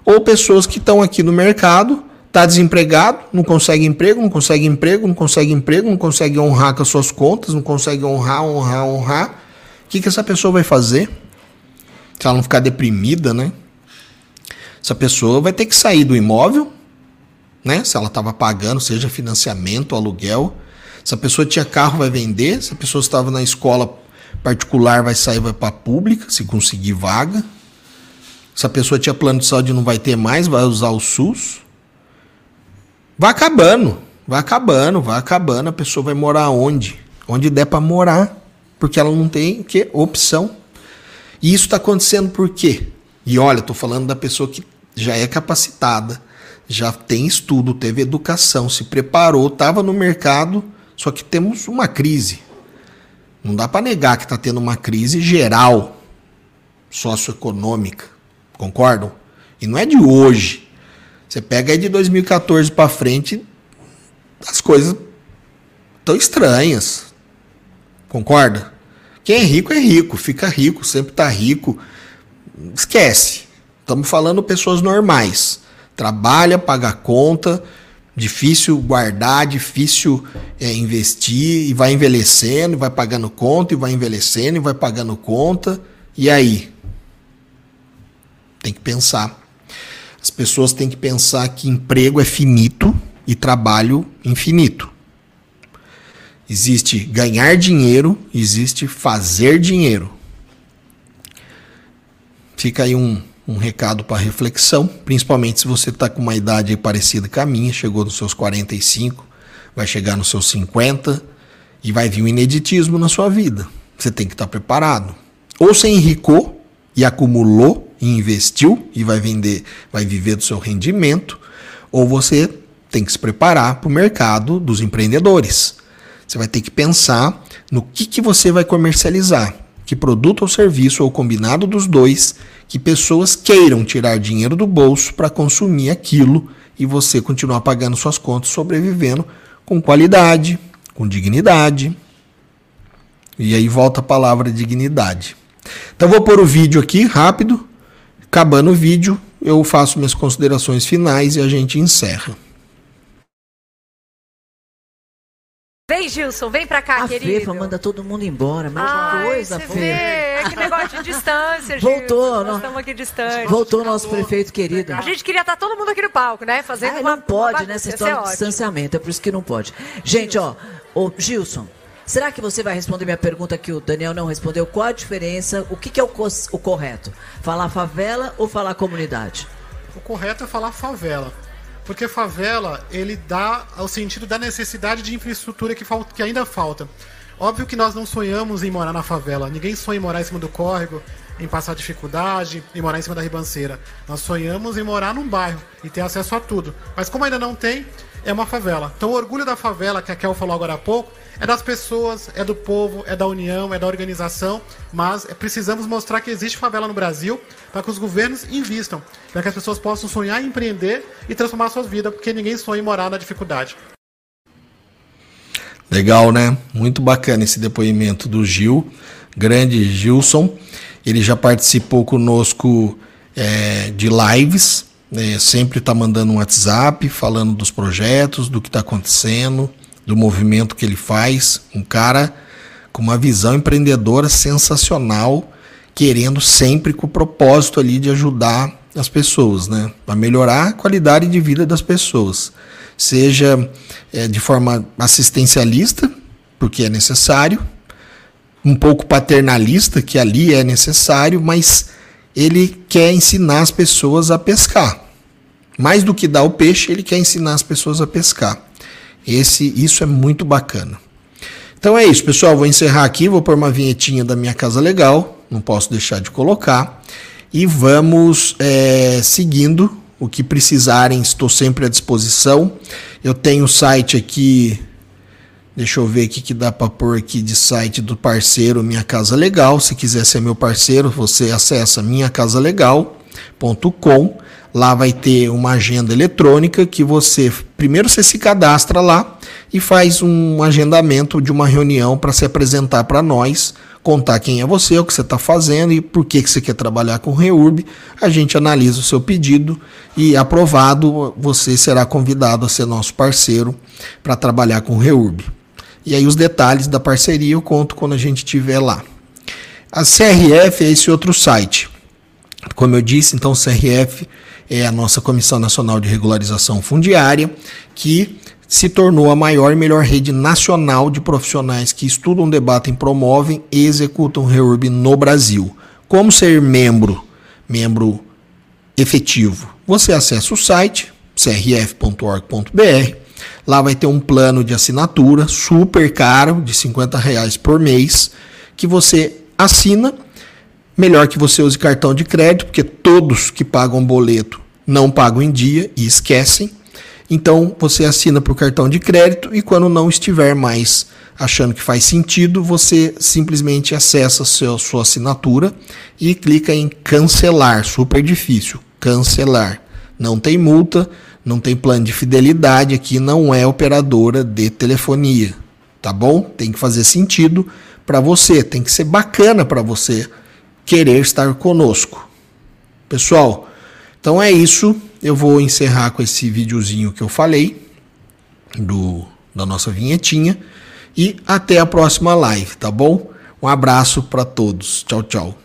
ou 0.05 0.21
pessoas 0.21 0.67
que 0.67 0.79
estão 0.79 1.01
aqui 1.01 1.23
no 1.23 1.33
mercado, 1.33 2.03
está 2.33 2.47
desempregado, 2.47 3.19
não 3.31 3.45
consegue 3.45 3.85
emprego, 3.85 4.23
não 4.23 4.31
consegue 4.31 4.65
emprego, 4.65 5.07
não 5.07 5.15
consegue 5.15 5.53
emprego, 5.53 5.91
não 5.91 5.99
consegue 5.99 6.39
honrar 6.39 6.75
com 6.75 6.81
as 6.81 6.89
suas 6.89 7.11
contas, 7.11 7.53
não 7.53 7.61
consegue 7.61 8.05
honrar, 8.07 8.43
honrar, 8.43 8.87
honrar. 8.87 9.29
O 9.85 9.89
que, 9.91 10.01
que 10.01 10.09
essa 10.09 10.25
pessoa 10.25 10.51
vai 10.51 10.63
fazer? 10.63 11.11
Se 12.19 12.27
ela 12.27 12.37
não 12.37 12.43
ficar 12.43 12.61
deprimida, 12.61 13.35
né? 13.35 13.53
Essa 14.83 14.95
pessoa 14.95 15.43
vai 15.43 15.53
ter 15.53 15.67
que 15.67 15.77
sair 15.77 16.05
do 16.05 16.17
imóvel, 16.17 16.73
né? 17.63 17.85
Se 17.85 17.99
ela 17.99 18.07
estava 18.07 18.33
pagando, 18.33 18.81
seja 18.81 19.11
financiamento, 19.11 19.95
aluguel. 19.95 20.57
Se 21.05 21.13
a 21.13 21.19
pessoa 21.19 21.45
tinha 21.45 21.67
carro, 21.67 21.99
vai 21.99 22.09
vender. 22.09 22.63
Se 22.63 22.73
a 22.73 22.77
pessoa 22.77 23.03
estava 23.03 23.31
na 23.31 23.43
escola 23.43 23.99
particular, 24.43 25.03
vai 25.03 25.15
sair, 25.15 25.39
vai 25.39 25.53
para 25.53 25.71
pública, 25.71 26.31
se 26.31 26.45
conseguir 26.45 26.95
vaga. 26.95 27.45
Se 28.55 28.65
a 28.65 28.71
pessoa 28.71 28.99
tinha 28.99 29.13
plano 29.13 29.41
de 29.41 29.45
saúde 29.45 29.75
não 29.75 29.85
vai 29.85 29.99
ter 29.99 30.17
mais, 30.17 30.47
vai 30.47 30.63
usar 30.63 30.89
o 30.89 30.99
SUS. 30.99 31.61
Vai 33.19 33.31
acabando, 33.31 33.99
vai 34.27 34.41
acabando, 34.41 35.01
vai 35.01 35.19
acabando. 35.19 35.69
A 35.69 35.73
pessoa 35.73 36.05
vai 36.05 36.15
morar 36.15 36.51
onde? 36.51 36.99
Onde 37.29 37.51
der 37.51 37.67
para 37.67 37.81
morar, 37.81 38.37
porque 38.79 38.99
ela 38.99 39.11
não 39.15 39.29
tem 39.29 39.63
que 39.63 39.89
opção. 39.93 40.57
E 41.41 41.53
isso 41.53 41.65
está 41.65 41.77
acontecendo 41.77 42.31
por 42.31 42.49
quê? 42.49 42.89
E 43.25 43.39
olha, 43.39 43.61
estou 43.61 43.75
falando 43.75 44.07
da 44.07 44.17
pessoa 44.17 44.49
que 44.49 44.65
já 44.95 45.17
é 45.17 45.27
capacitada, 45.27 46.21
já 46.69 46.93
tem 46.93 47.27
estudo, 47.27 47.75
teve 47.75 48.03
educação, 48.03 48.69
se 48.69 48.85
preparou, 48.85 49.47
estava 49.49 49.83
no 49.83 49.93
mercado, 49.93 50.65
só 50.97 51.11
que 51.11 51.25
temos 51.25 51.69
uma 51.69 51.89
crise. 51.89 52.41
Não 53.43 53.55
dá 53.57 53.67
para 53.67 53.83
negar 53.83 54.17
que 54.17 54.25
está 54.25 54.37
tendo 54.37 54.59
uma 54.59 54.77
crise 54.77 55.21
geral 55.21 55.97
socioeconômica. 56.91 58.05
Concordam? 58.57 59.13
E 59.61 59.67
não 59.67 59.77
é 59.77 59.85
de 59.85 59.97
hoje. 59.97 60.69
Você 61.33 61.41
pega 61.41 61.73
aí 61.73 61.79
de 61.79 61.89
2014 61.89 62.71
para 62.71 62.91
frente, 62.91 63.43
as 64.47 64.61
coisas 64.61 64.95
estão 65.99 66.15
estranhas. 66.15 67.07
Concorda? 68.07 68.71
Quem 69.25 69.37
é 69.37 69.43
rico 69.43 69.73
é 69.73 69.79
rico, 69.79 70.19
fica 70.19 70.47
rico, 70.47 70.85
sempre 70.85 71.13
está 71.13 71.27
rico. 71.31 71.79
Esquece. 72.75 73.45
Estamos 73.81 74.11
falando 74.11 74.43
pessoas 74.43 74.83
normais. 74.83 75.61
Trabalha, 75.97 76.59
paga 76.59 76.93
conta, 76.93 77.65
difícil 78.15 78.77
guardar, 78.77 79.47
difícil 79.47 80.23
é, 80.61 80.71
investir, 80.75 81.67
e 81.67 81.73
vai 81.73 81.95
envelhecendo, 81.95 82.77
vai 82.77 82.91
pagando 82.91 83.31
conta, 83.31 83.73
e 83.73 83.77
vai 83.79 83.93
envelhecendo, 83.93 84.59
e 84.59 84.61
vai 84.61 84.75
pagando 84.75 85.17
conta. 85.17 85.81
E 86.15 86.29
aí? 86.29 86.71
Tem 88.61 88.71
que 88.71 88.81
pensar. 88.81 89.42
As 90.23 90.31
pessoas 90.31 90.73
têm 90.73 90.89
que 90.89 90.97
pensar 90.97 91.49
que 91.49 91.69
emprego 91.69 92.21
é 92.21 92.25
finito 92.25 92.97
e 93.27 93.35
trabalho 93.35 94.07
infinito. 94.25 94.89
Existe 96.49 97.01
ganhar 97.01 97.57
dinheiro, 97.57 98.17
existe 98.33 98.87
fazer 98.87 99.59
dinheiro. 99.59 100.13
Fica 102.57 102.85
aí 102.85 102.95
um, 102.95 103.21
um 103.49 103.57
recado 103.57 104.05
para 104.05 104.17
reflexão, 104.19 104.87
principalmente 104.87 105.59
se 105.59 105.67
você 105.67 105.91
está 105.91 106.09
com 106.09 106.23
uma 106.23 106.37
idade 106.37 106.77
parecida 106.77 107.29
com 107.29 107.41
a 107.41 107.47
minha, 107.47 107.73
chegou 107.73 108.05
nos 108.05 108.17
seus 108.17 108.33
45, 108.33 109.27
vai 109.75 109.89
chegar 109.89 110.17
nos 110.17 110.29
seus 110.29 110.49
50 110.51 111.21
e 111.83 111.91
vai 111.91 112.09
vir 112.09 112.23
um 112.23 112.29
ineditismo 112.29 112.97
na 112.97 113.09
sua 113.09 113.29
vida. 113.29 113.67
Você 113.99 114.13
tem 114.13 114.29
que 114.29 114.35
estar 114.35 114.45
tá 114.45 114.51
preparado. 114.51 115.17
Ou 115.59 115.75
você 115.75 115.89
enricou 115.89 116.62
e 116.97 117.05
acumulou 117.05 117.93
e 118.01 118.09
investiu 118.09 118.89
e 118.95 119.05
vai 119.05 119.21
vender, 119.21 119.65
vai 119.93 120.05
viver 120.05 120.37
do 120.37 120.43
seu 120.43 120.59
rendimento, 120.59 121.39
ou 121.91 122.07
você 122.07 122.49
tem 122.91 123.05
que 123.05 123.13
se 123.13 123.19
preparar 123.19 123.81
para 123.81 123.89
o 123.89 123.93
mercado 123.93 124.61
dos 124.61 124.81
empreendedores. 124.81 125.77
Você 126.27 126.39
vai 126.39 126.49
ter 126.49 126.61
que 126.61 126.71
pensar 126.71 127.43
no 127.71 127.83
que, 127.83 128.07
que 128.07 128.21
você 128.21 128.51
vai 128.53 128.65
comercializar, 128.65 129.55
que 129.85 129.97
produto 129.97 130.43
ou 130.43 130.49
serviço 130.49 131.03
ou 131.03 131.11
combinado 131.11 131.67
dos 131.67 131.87
dois, 131.87 132.35
que 132.69 132.79
pessoas 132.79 133.37
queiram 133.37 133.85
tirar 133.85 134.19
dinheiro 134.19 134.57
do 134.57 134.67
bolso 134.67 135.15
para 135.15 135.31
consumir 135.31 135.91
aquilo 135.91 136.49
e 136.79 136.87
você 136.87 137.21
continuar 137.21 137.61
pagando 137.61 137.97
suas 137.97 138.19
contas, 138.19 138.51
sobrevivendo 138.51 139.27
com 139.65 139.81
qualidade, 139.81 140.59
com 140.95 141.07
dignidade. 141.07 141.97
E 143.39 143.55
aí 143.55 143.69
volta 143.69 144.01
a 144.01 144.03
palavra 144.03 144.51
dignidade. 144.51 145.37
Então 145.97 146.09
vou 146.09 146.23
pôr 146.23 146.41
o 146.41 146.47
vídeo 146.47 146.81
aqui 146.81 147.05
rápido. 147.05 147.69
Acabando 148.25 148.71
o 148.71 148.75
vídeo, 148.75 149.21
eu 149.41 149.63
faço 149.63 149.99
minhas 149.99 150.15
considerações 150.15 150.87
finais 150.87 151.37
e 151.37 151.41
a 151.41 151.49
gente 151.49 151.79
encerra. 151.79 152.35
Vem, 155.91 156.09
Gilson, 156.09 156.49
vem 156.49 156.67
pra 156.67 156.81
cá, 156.81 157.05
a 157.05 157.09
querido. 157.09 157.31
A 157.31 157.41
Fefa 157.41 157.53
manda 157.53 157.79
todo 157.79 158.03
mundo 158.03 158.25
embora. 158.25 158.71
Mesma 158.71 159.13
Ai, 159.13 159.25
coisa, 159.27 159.61
Fefa. 159.61 159.79
É 159.79 160.43
que 160.49 160.57
negócio 160.57 160.89
de 160.89 161.05
distância, 161.05 161.79
Gilson. 161.79 161.99
Voltou. 161.99 162.45
Nós 162.45 162.57
estamos 162.57 162.79
aqui 162.79 162.95
distante. 162.95 163.47
Voltou 163.47 163.85
nosso 163.85 164.09
prefeito 164.09 164.53
querido. 164.55 164.95
A 164.95 165.03
gente 165.03 165.23
queria 165.23 165.43
estar 165.43 165.55
todo 165.57 165.77
mundo 165.77 165.91
aqui 165.91 166.01
no 166.01 166.09
palco, 166.09 166.47
né? 166.47 166.63
Fazendo 166.63 166.97
ah, 166.97 167.01
uma, 167.01 167.17
não 167.17 167.21
pode 167.21 167.65
uma 167.65 167.67
nessa 167.67 167.91
história 167.91 168.17
de 168.23 168.31
distanciamento. 168.31 168.97
É 168.97 169.01
por 169.01 169.11
isso 169.11 169.21
que 169.21 169.31
não 169.31 169.43
pode. 169.43 169.75
Gente, 170.03 170.39
ó, 170.39 170.55
ô, 170.95 171.13
Gilson, 171.19 171.69
será 172.07 172.31
que 172.33 172.41
você 172.41 172.63
vai 172.63 172.75
responder 172.75 173.05
minha 173.05 173.17
pergunta 173.17 173.59
que 173.59 173.73
o 173.73 173.81
Daniel 173.81 174.15
não 174.15 174.27
respondeu? 174.27 174.67
Qual 174.67 174.87
a 174.87 174.93
diferença? 174.93 175.67
O 175.71 175.77
que, 175.77 175.91
que 175.91 176.01
é 176.01 176.03
o, 176.03 176.09
co 176.09 176.27
o 176.53 176.59
correto? 176.59 177.13
Falar 177.43 177.69
favela 177.69 178.35
ou 178.39 178.49
falar 178.49 178.75
comunidade? 178.75 179.47
O 179.95 180.01
correto 180.01 180.45
é 180.45 180.47
falar 180.47 180.73
favela. 180.73 181.33
Porque 181.85 182.07
favela, 182.07 182.87
ele 182.91 183.17
dá 183.17 183.67
o 183.79 183.89
sentido 183.89 184.27
da 184.27 184.39
necessidade 184.39 185.03
de 185.03 185.15
infraestrutura 185.15 185.75
que, 185.75 185.85
falta, 185.85 186.15
que 186.15 186.23
ainda 186.23 186.47
falta. 186.47 186.89
Óbvio 187.39 187.67
que 187.67 187.75
nós 187.75 187.95
não 187.95 188.07
sonhamos 188.07 188.63
em 188.63 188.71
morar 188.71 188.93
na 188.93 189.03
favela. 189.03 189.51
Ninguém 189.51 189.75
sonha 189.75 189.97
em 189.97 190.01
morar 190.01 190.21
em 190.21 190.25
cima 190.25 190.39
do 190.39 190.49
córrego, 190.49 191.03
em 191.41 191.49
passar 191.49 191.75
dificuldade, 191.75 192.63
em 192.75 192.81
morar 192.81 192.99
em 192.99 193.03
cima 193.03 193.17
da 193.17 193.23
ribanceira. 193.23 193.81
Nós 194.07 194.21
sonhamos 194.21 194.79
em 194.79 194.83
morar 194.85 195.13
num 195.13 195.29
bairro 195.29 195.61
e 195.83 195.91
ter 195.91 196.03
acesso 196.03 196.37
a 196.37 196.41
tudo. 196.41 196.73
Mas 196.97 197.09
como 197.09 197.25
ainda 197.25 197.39
não 197.39 197.55
tem, 197.55 197.85
é 198.25 198.33
uma 198.33 198.47
favela. 198.47 198.93
Então 198.97 199.11
o 199.11 199.15
orgulho 199.15 199.45
da 199.45 199.57
favela, 199.57 200.01
que 200.01 200.13
a 200.13 200.17
Kel 200.17 200.35
falou 200.35 200.55
agora 200.55 200.75
há 200.75 200.79
pouco, 200.79 201.11
é 201.43 201.47
das 201.47 201.61
pessoas, 201.61 202.31
é 202.37 202.45
do 202.45 202.55
povo, 202.55 203.03
é 203.05 203.17
da 203.17 203.27
união, 203.27 203.75
é 203.75 203.79
da 203.79 203.85
organização, 203.89 204.63
mas 204.93 205.27
precisamos 205.41 205.89
mostrar 205.89 206.21
que 206.21 206.31
existe 206.31 206.57
favela 206.57 206.87
no 206.87 206.95
Brasil 206.95 207.41
para 207.73 207.83
que 207.83 207.91
os 207.91 207.99
governos 207.99 208.45
invistam, 208.49 209.03
para 209.33 209.43
que 209.43 209.49
as 209.49 209.55
pessoas 209.55 209.77
possam 209.77 210.09
sonhar 210.09 210.41
em 210.41 210.47
empreender 210.47 211.05
e 211.29 211.35
transformar 211.35 211.69
suas 211.71 211.89
vidas, 211.89 212.15
porque 212.15 212.33
ninguém 212.33 212.57
sonha 212.57 212.81
em 212.81 212.85
morar 212.85 213.11
na 213.11 213.19
dificuldade. 213.19 213.75
Legal, 215.91 216.31
né? 216.31 216.57
Muito 216.73 217.03
bacana 217.03 217.43
esse 217.43 217.59
depoimento 217.59 218.29
do 218.29 218.45
Gil, 218.45 218.89
grande 219.37 219.83
Gilson. 219.93 220.57
Ele 221.05 221.21
já 221.21 221.35
participou 221.35 222.05
conosco 222.05 222.97
é, 223.35 223.91
de 223.91 224.09
lives, 224.09 224.87
né? 225.11 225.41
sempre 225.41 225.81
está 225.81 225.93
mandando 225.93 226.33
um 226.33 226.37
WhatsApp 226.37 227.09
falando 227.09 227.53
dos 227.53 227.73
projetos, 227.73 228.49
do 228.49 228.61
que 228.61 228.69
está 228.69 228.79
acontecendo 228.79 229.69
do 230.07 230.17
movimento 230.17 230.75
que 230.75 230.85
ele 230.85 230.97
faz, 230.97 231.63
um 231.75 231.83
cara 231.83 232.35
com 232.93 233.03
uma 233.03 233.17
visão 233.17 233.55
empreendedora 233.55 234.29
sensacional, 234.29 235.51
querendo 235.95 236.41
sempre 236.41 236.93
com 236.93 237.07
o 237.07 237.11
propósito 237.11 237.81
ali 237.81 237.99
de 237.99 238.11
ajudar 238.11 238.81
as 238.95 239.09
pessoas, 239.09 239.69
né, 239.69 239.91
a 240.07 240.15
melhorar 240.15 240.69
a 240.69 240.73
qualidade 240.73 241.27
de 241.27 241.41
vida 241.41 241.65
das 241.65 241.81
pessoas, 241.81 242.53
seja 242.97 243.71
é, 244.13 244.29
de 244.29 244.39
forma 244.39 244.87
assistencialista, 244.99 246.11
porque 246.59 246.85
é 246.85 246.89
necessário, 246.89 247.59
um 248.65 248.75
pouco 248.75 249.07
paternalista, 249.07 250.03
que 250.03 250.19
ali 250.19 250.55
é 250.55 250.63
necessário, 250.63 251.41
mas 251.41 251.91
ele 252.37 252.83
quer 252.89 253.13
ensinar 253.13 253.61
as 253.61 253.71
pessoas 253.71 254.31
a 254.31 254.39
pescar. 254.39 255.03
Mais 255.79 256.05
do 256.05 256.15
que 256.15 256.29
dar 256.29 256.43
o 256.43 256.51
peixe, 256.51 256.93
ele 256.93 257.03
quer 257.03 257.19
ensinar 257.19 257.55
as 257.55 257.63
pessoas 257.63 258.01
a 258.01 258.07
pescar. 258.07 258.63
Esse, 259.27 259.73
isso 259.77 260.03
é 260.03 260.07
muito 260.07 260.45
bacana. 260.45 260.99
Então 261.79 261.99
é 261.99 262.05
isso, 262.05 262.25
pessoal. 262.25 262.57
Vou 262.57 262.67
encerrar 262.67 263.05
aqui, 263.05 263.29
vou 263.29 263.43
pôr 263.43 263.55
uma 263.55 263.71
vinhetinha 263.71 264.25
da 264.25 264.37
minha 264.37 264.55
casa 264.55 264.81
legal, 264.81 265.39
não 265.51 265.61
posso 265.61 265.91
deixar 265.91 266.21
de 266.21 266.31
colocar. 266.31 267.03
E 267.53 267.67
vamos 267.67 268.55
é, 268.59 269.21
seguindo 269.23 269.99
o 270.19 270.29
que 270.29 270.45
precisarem, 270.45 271.21
estou 271.21 271.49
sempre 271.49 271.85
à 271.85 271.89
disposição. 271.89 272.73
Eu 273.25 273.35
tenho 273.35 273.65
o 273.65 273.69
site 273.69 274.17
aqui, 274.17 274.81
deixa 275.77 275.99
eu 275.99 276.07
ver 276.07 276.27
o 276.27 276.29
que 276.29 276.55
dá 276.55 276.71
para 276.71 276.89
pôr 276.89 277.19
aqui 277.19 277.43
de 277.43 277.57
site 277.57 278.01
do 278.01 278.17
parceiro 278.17 278.81
Minha 278.83 279.03
Casa 279.03 279.35
Legal. 279.35 279.81
Se 279.81 279.97
quiser 279.97 280.25
ser 280.25 280.41
meu 280.41 280.55
parceiro, 280.55 281.11
você 281.11 281.51
acessa 281.51 282.01
minhacasalegal.com 282.01 284.37
Lá 284.75 284.95
vai 284.95 285.13
ter 285.13 285.51
uma 285.51 285.73
agenda 285.73 286.13
eletrônica 286.13 286.87
que 286.87 287.05
você 287.05 287.53
primeiro 287.77 288.09
você 288.09 288.23
se 288.23 288.39
cadastra 288.39 289.01
lá 289.01 289.39
e 289.73 289.81
faz 289.81 290.23
um 290.23 290.63
agendamento 290.63 291.41
de 291.41 291.51
uma 291.51 291.67
reunião 291.67 292.17
para 292.17 292.33
se 292.33 292.45
apresentar 292.45 293.05
para 293.05 293.21
nós, 293.21 293.75
contar 294.03 294.39
quem 294.39 294.61
é 294.61 294.67
você, 294.67 294.99
o 294.99 295.05
que 295.05 295.13
você 295.13 295.21
está 295.21 295.37
fazendo 295.37 295.93
e 295.93 296.01
por 296.01 296.25
que, 296.25 296.43
que 296.43 296.51
você 296.51 296.61
quer 296.61 296.75
trabalhar 296.75 297.19
com 297.19 297.31
o 297.31 297.35
Reurb. 297.35 297.85
A 298.21 298.29
gente 298.29 298.57
analisa 298.57 299.01
o 299.01 299.03
seu 299.03 299.21
pedido 299.21 299.81
e 300.17 300.37
aprovado 300.37 301.35
você 301.37 301.77
será 301.77 302.07
convidado 302.07 302.65
a 302.65 302.69
ser 302.69 302.87
nosso 302.87 303.15
parceiro 303.15 303.75
para 304.23 304.37
trabalhar 304.37 304.81
com 304.83 304.95
o 304.95 304.99
Reurb. 304.99 305.45
E 306.05 306.15
aí 306.15 306.27
os 306.27 306.37
detalhes 306.37 306.87
da 306.87 306.99
parceria 306.99 307.55
eu 307.55 307.63
conto 307.63 307.95
quando 307.95 308.13
a 308.13 308.19
gente 308.19 308.39
estiver 308.39 308.79
lá. 308.79 309.03
A 309.91 310.03
CRF 310.03 310.85
é 310.85 310.91
esse 310.91 311.11
outro 311.11 311.35
site. 311.35 311.89
Como 312.75 312.97
eu 312.97 313.03
disse, 313.03 313.37
então 313.37 313.53
CRF 313.53 314.27
é 314.73 314.87
a 314.87 314.91
nossa 314.91 315.21
Comissão 315.21 315.59
Nacional 315.59 316.01
de 316.01 316.09
Regularização 316.09 316.81
Fundiária, 316.81 317.55
que 317.95 318.39
se 318.67 318.89
tornou 318.89 319.31
a 319.31 319.37
maior 319.37 319.71
e 319.71 319.77
melhor 319.77 320.03
rede 320.03 320.33
nacional 320.33 321.11
de 321.11 321.21
profissionais 321.21 321.93
que 321.93 322.07
estudam, 322.07 322.49
debatem, 322.49 322.95
promovem 322.95 323.63
e 323.71 323.85
executam 323.85 324.47
REURB 324.47 324.89
no 324.89 325.15
Brasil. 325.15 325.77
Como 326.09 326.33
ser 326.33 326.63
membro, 326.63 327.23
membro 327.69 328.21
efetivo? 328.97 329.69
Você 329.87 330.11
acessa 330.11 330.55
o 330.55 330.57
site 330.57 331.13
crf.org.br. 331.37 333.17
Lá 333.67 333.83
vai 333.83 333.95
ter 333.95 334.07
um 334.07 334.19
plano 334.19 334.65
de 334.65 334.73
assinatura 334.73 335.49
super 335.49 336.11
caro, 336.15 336.63
de 336.63 336.73
50 336.73 337.19
reais 337.19 337.59
por 337.59 337.79
mês, 337.79 338.31
que 338.75 338.87
você 338.87 339.37
assina. 339.59 340.15
Melhor 340.97 341.29
que 341.29 341.39
você 341.39 341.61
use 341.61 341.79
cartão 341.79 342.15
de 342.15 342.25
crédito, 342.25 342.67
porque 342.67 342.83
todos 342.83 343.51
que 343.51 343.65
pagam 343.65 344.03
boleto 344.03 344.62
não 344.87 345.11
pagam 345.11 345.43
em 345.43 345.51
dia 345.51 345.91
e 345.97 346.07
esquecem. 346.07 346.71
Então 347.31 347.75
você 347.79 348.05
assina 348.05 348.41
por 348.41 348.55
cartão 348.55 348.89
de 348.89 348.99
crédito 348.99 349.55
e 349.55 349.63
quando 349.63 349.89
não 349.89 350.09
estiver 350.09 350.55
mais 350.55 351.07
achando 351.39 351.75
que 351.75 351.83
faz 351.83 352.05
sentido, 352.05 352.63
você 352.63 353.15
simplesmente 353.19 353.95
acessa 353.95 354.45
seu, 354.45 354.79
sua 354.79 355.03
assinatura 355.03 355.73
e 356.21 356.35
clica 356.35 356.75
em 356.75 356.89
cancelar. 356.89 357.85
Super 357.85 358.23
difícil. 358.23 358.81
Cancelar. 359.01 359.81
Não 360.19 360.39
tem 360.39 360.57
multa, 360.59 361.09
não 361.45 361.59
tem 361.59 361.75
plano 361.75 362.05
de 362.05 362.13
fidelidade 362.13 362.95
aqui, 362.95 363.19
não 363.19 363.53
é 363.53 363.67
operadora 363.67 364.45
de 364.45 364.71
telefonia. 364.71 365.55
Tá 366.01 366.13
bom? 366.13 366.43
Tem 366.43 366.71
que 366.71 366.79
fazer 366.79 367.05
sentido 367.05 367.67
para 368.07 368.21
você, 368.21 368.63
tem 368.63 368.83
que 368.83 368.93
ser 368.93 369.05
bacana 369.05 369.65
para 369.65 369.83
você 369.83 370.29
querer 370.85 371.21
estar 371.21 371.55
conosco. 371.55 372.29
Pessoal, 373.09 373.69
então 374.23 374.41
é 374.41 374.53
isso. 374.53 374.95
Eu 375.21 375.35
vou 375.35 375.61
encerrar 375.61 376.13
com 376.13 376.23
esse 376.23 376.49
videozinho 376.49 377.11
que 377.11 377.23
eu 377.23 377.29
falei 377.29 377.89
do 378.79 379.27
da 379.53 379.67
nossa 379.67 379.91
vinhetinha 379.91 380.57
e 381.17 381.37
até 381.45 381.79
a 381.79 381.85
próxima 381.85 382.33
live, 382.33 382.77
tá 382.77 382.91
bom? 382.91 383.31
Um 383.61 383.67
abraço 383.67 384.23
para 384.23 384.45
todos. 384.45 385.03
Tchau, 385.03 385.25
tchau. 385.25 385.59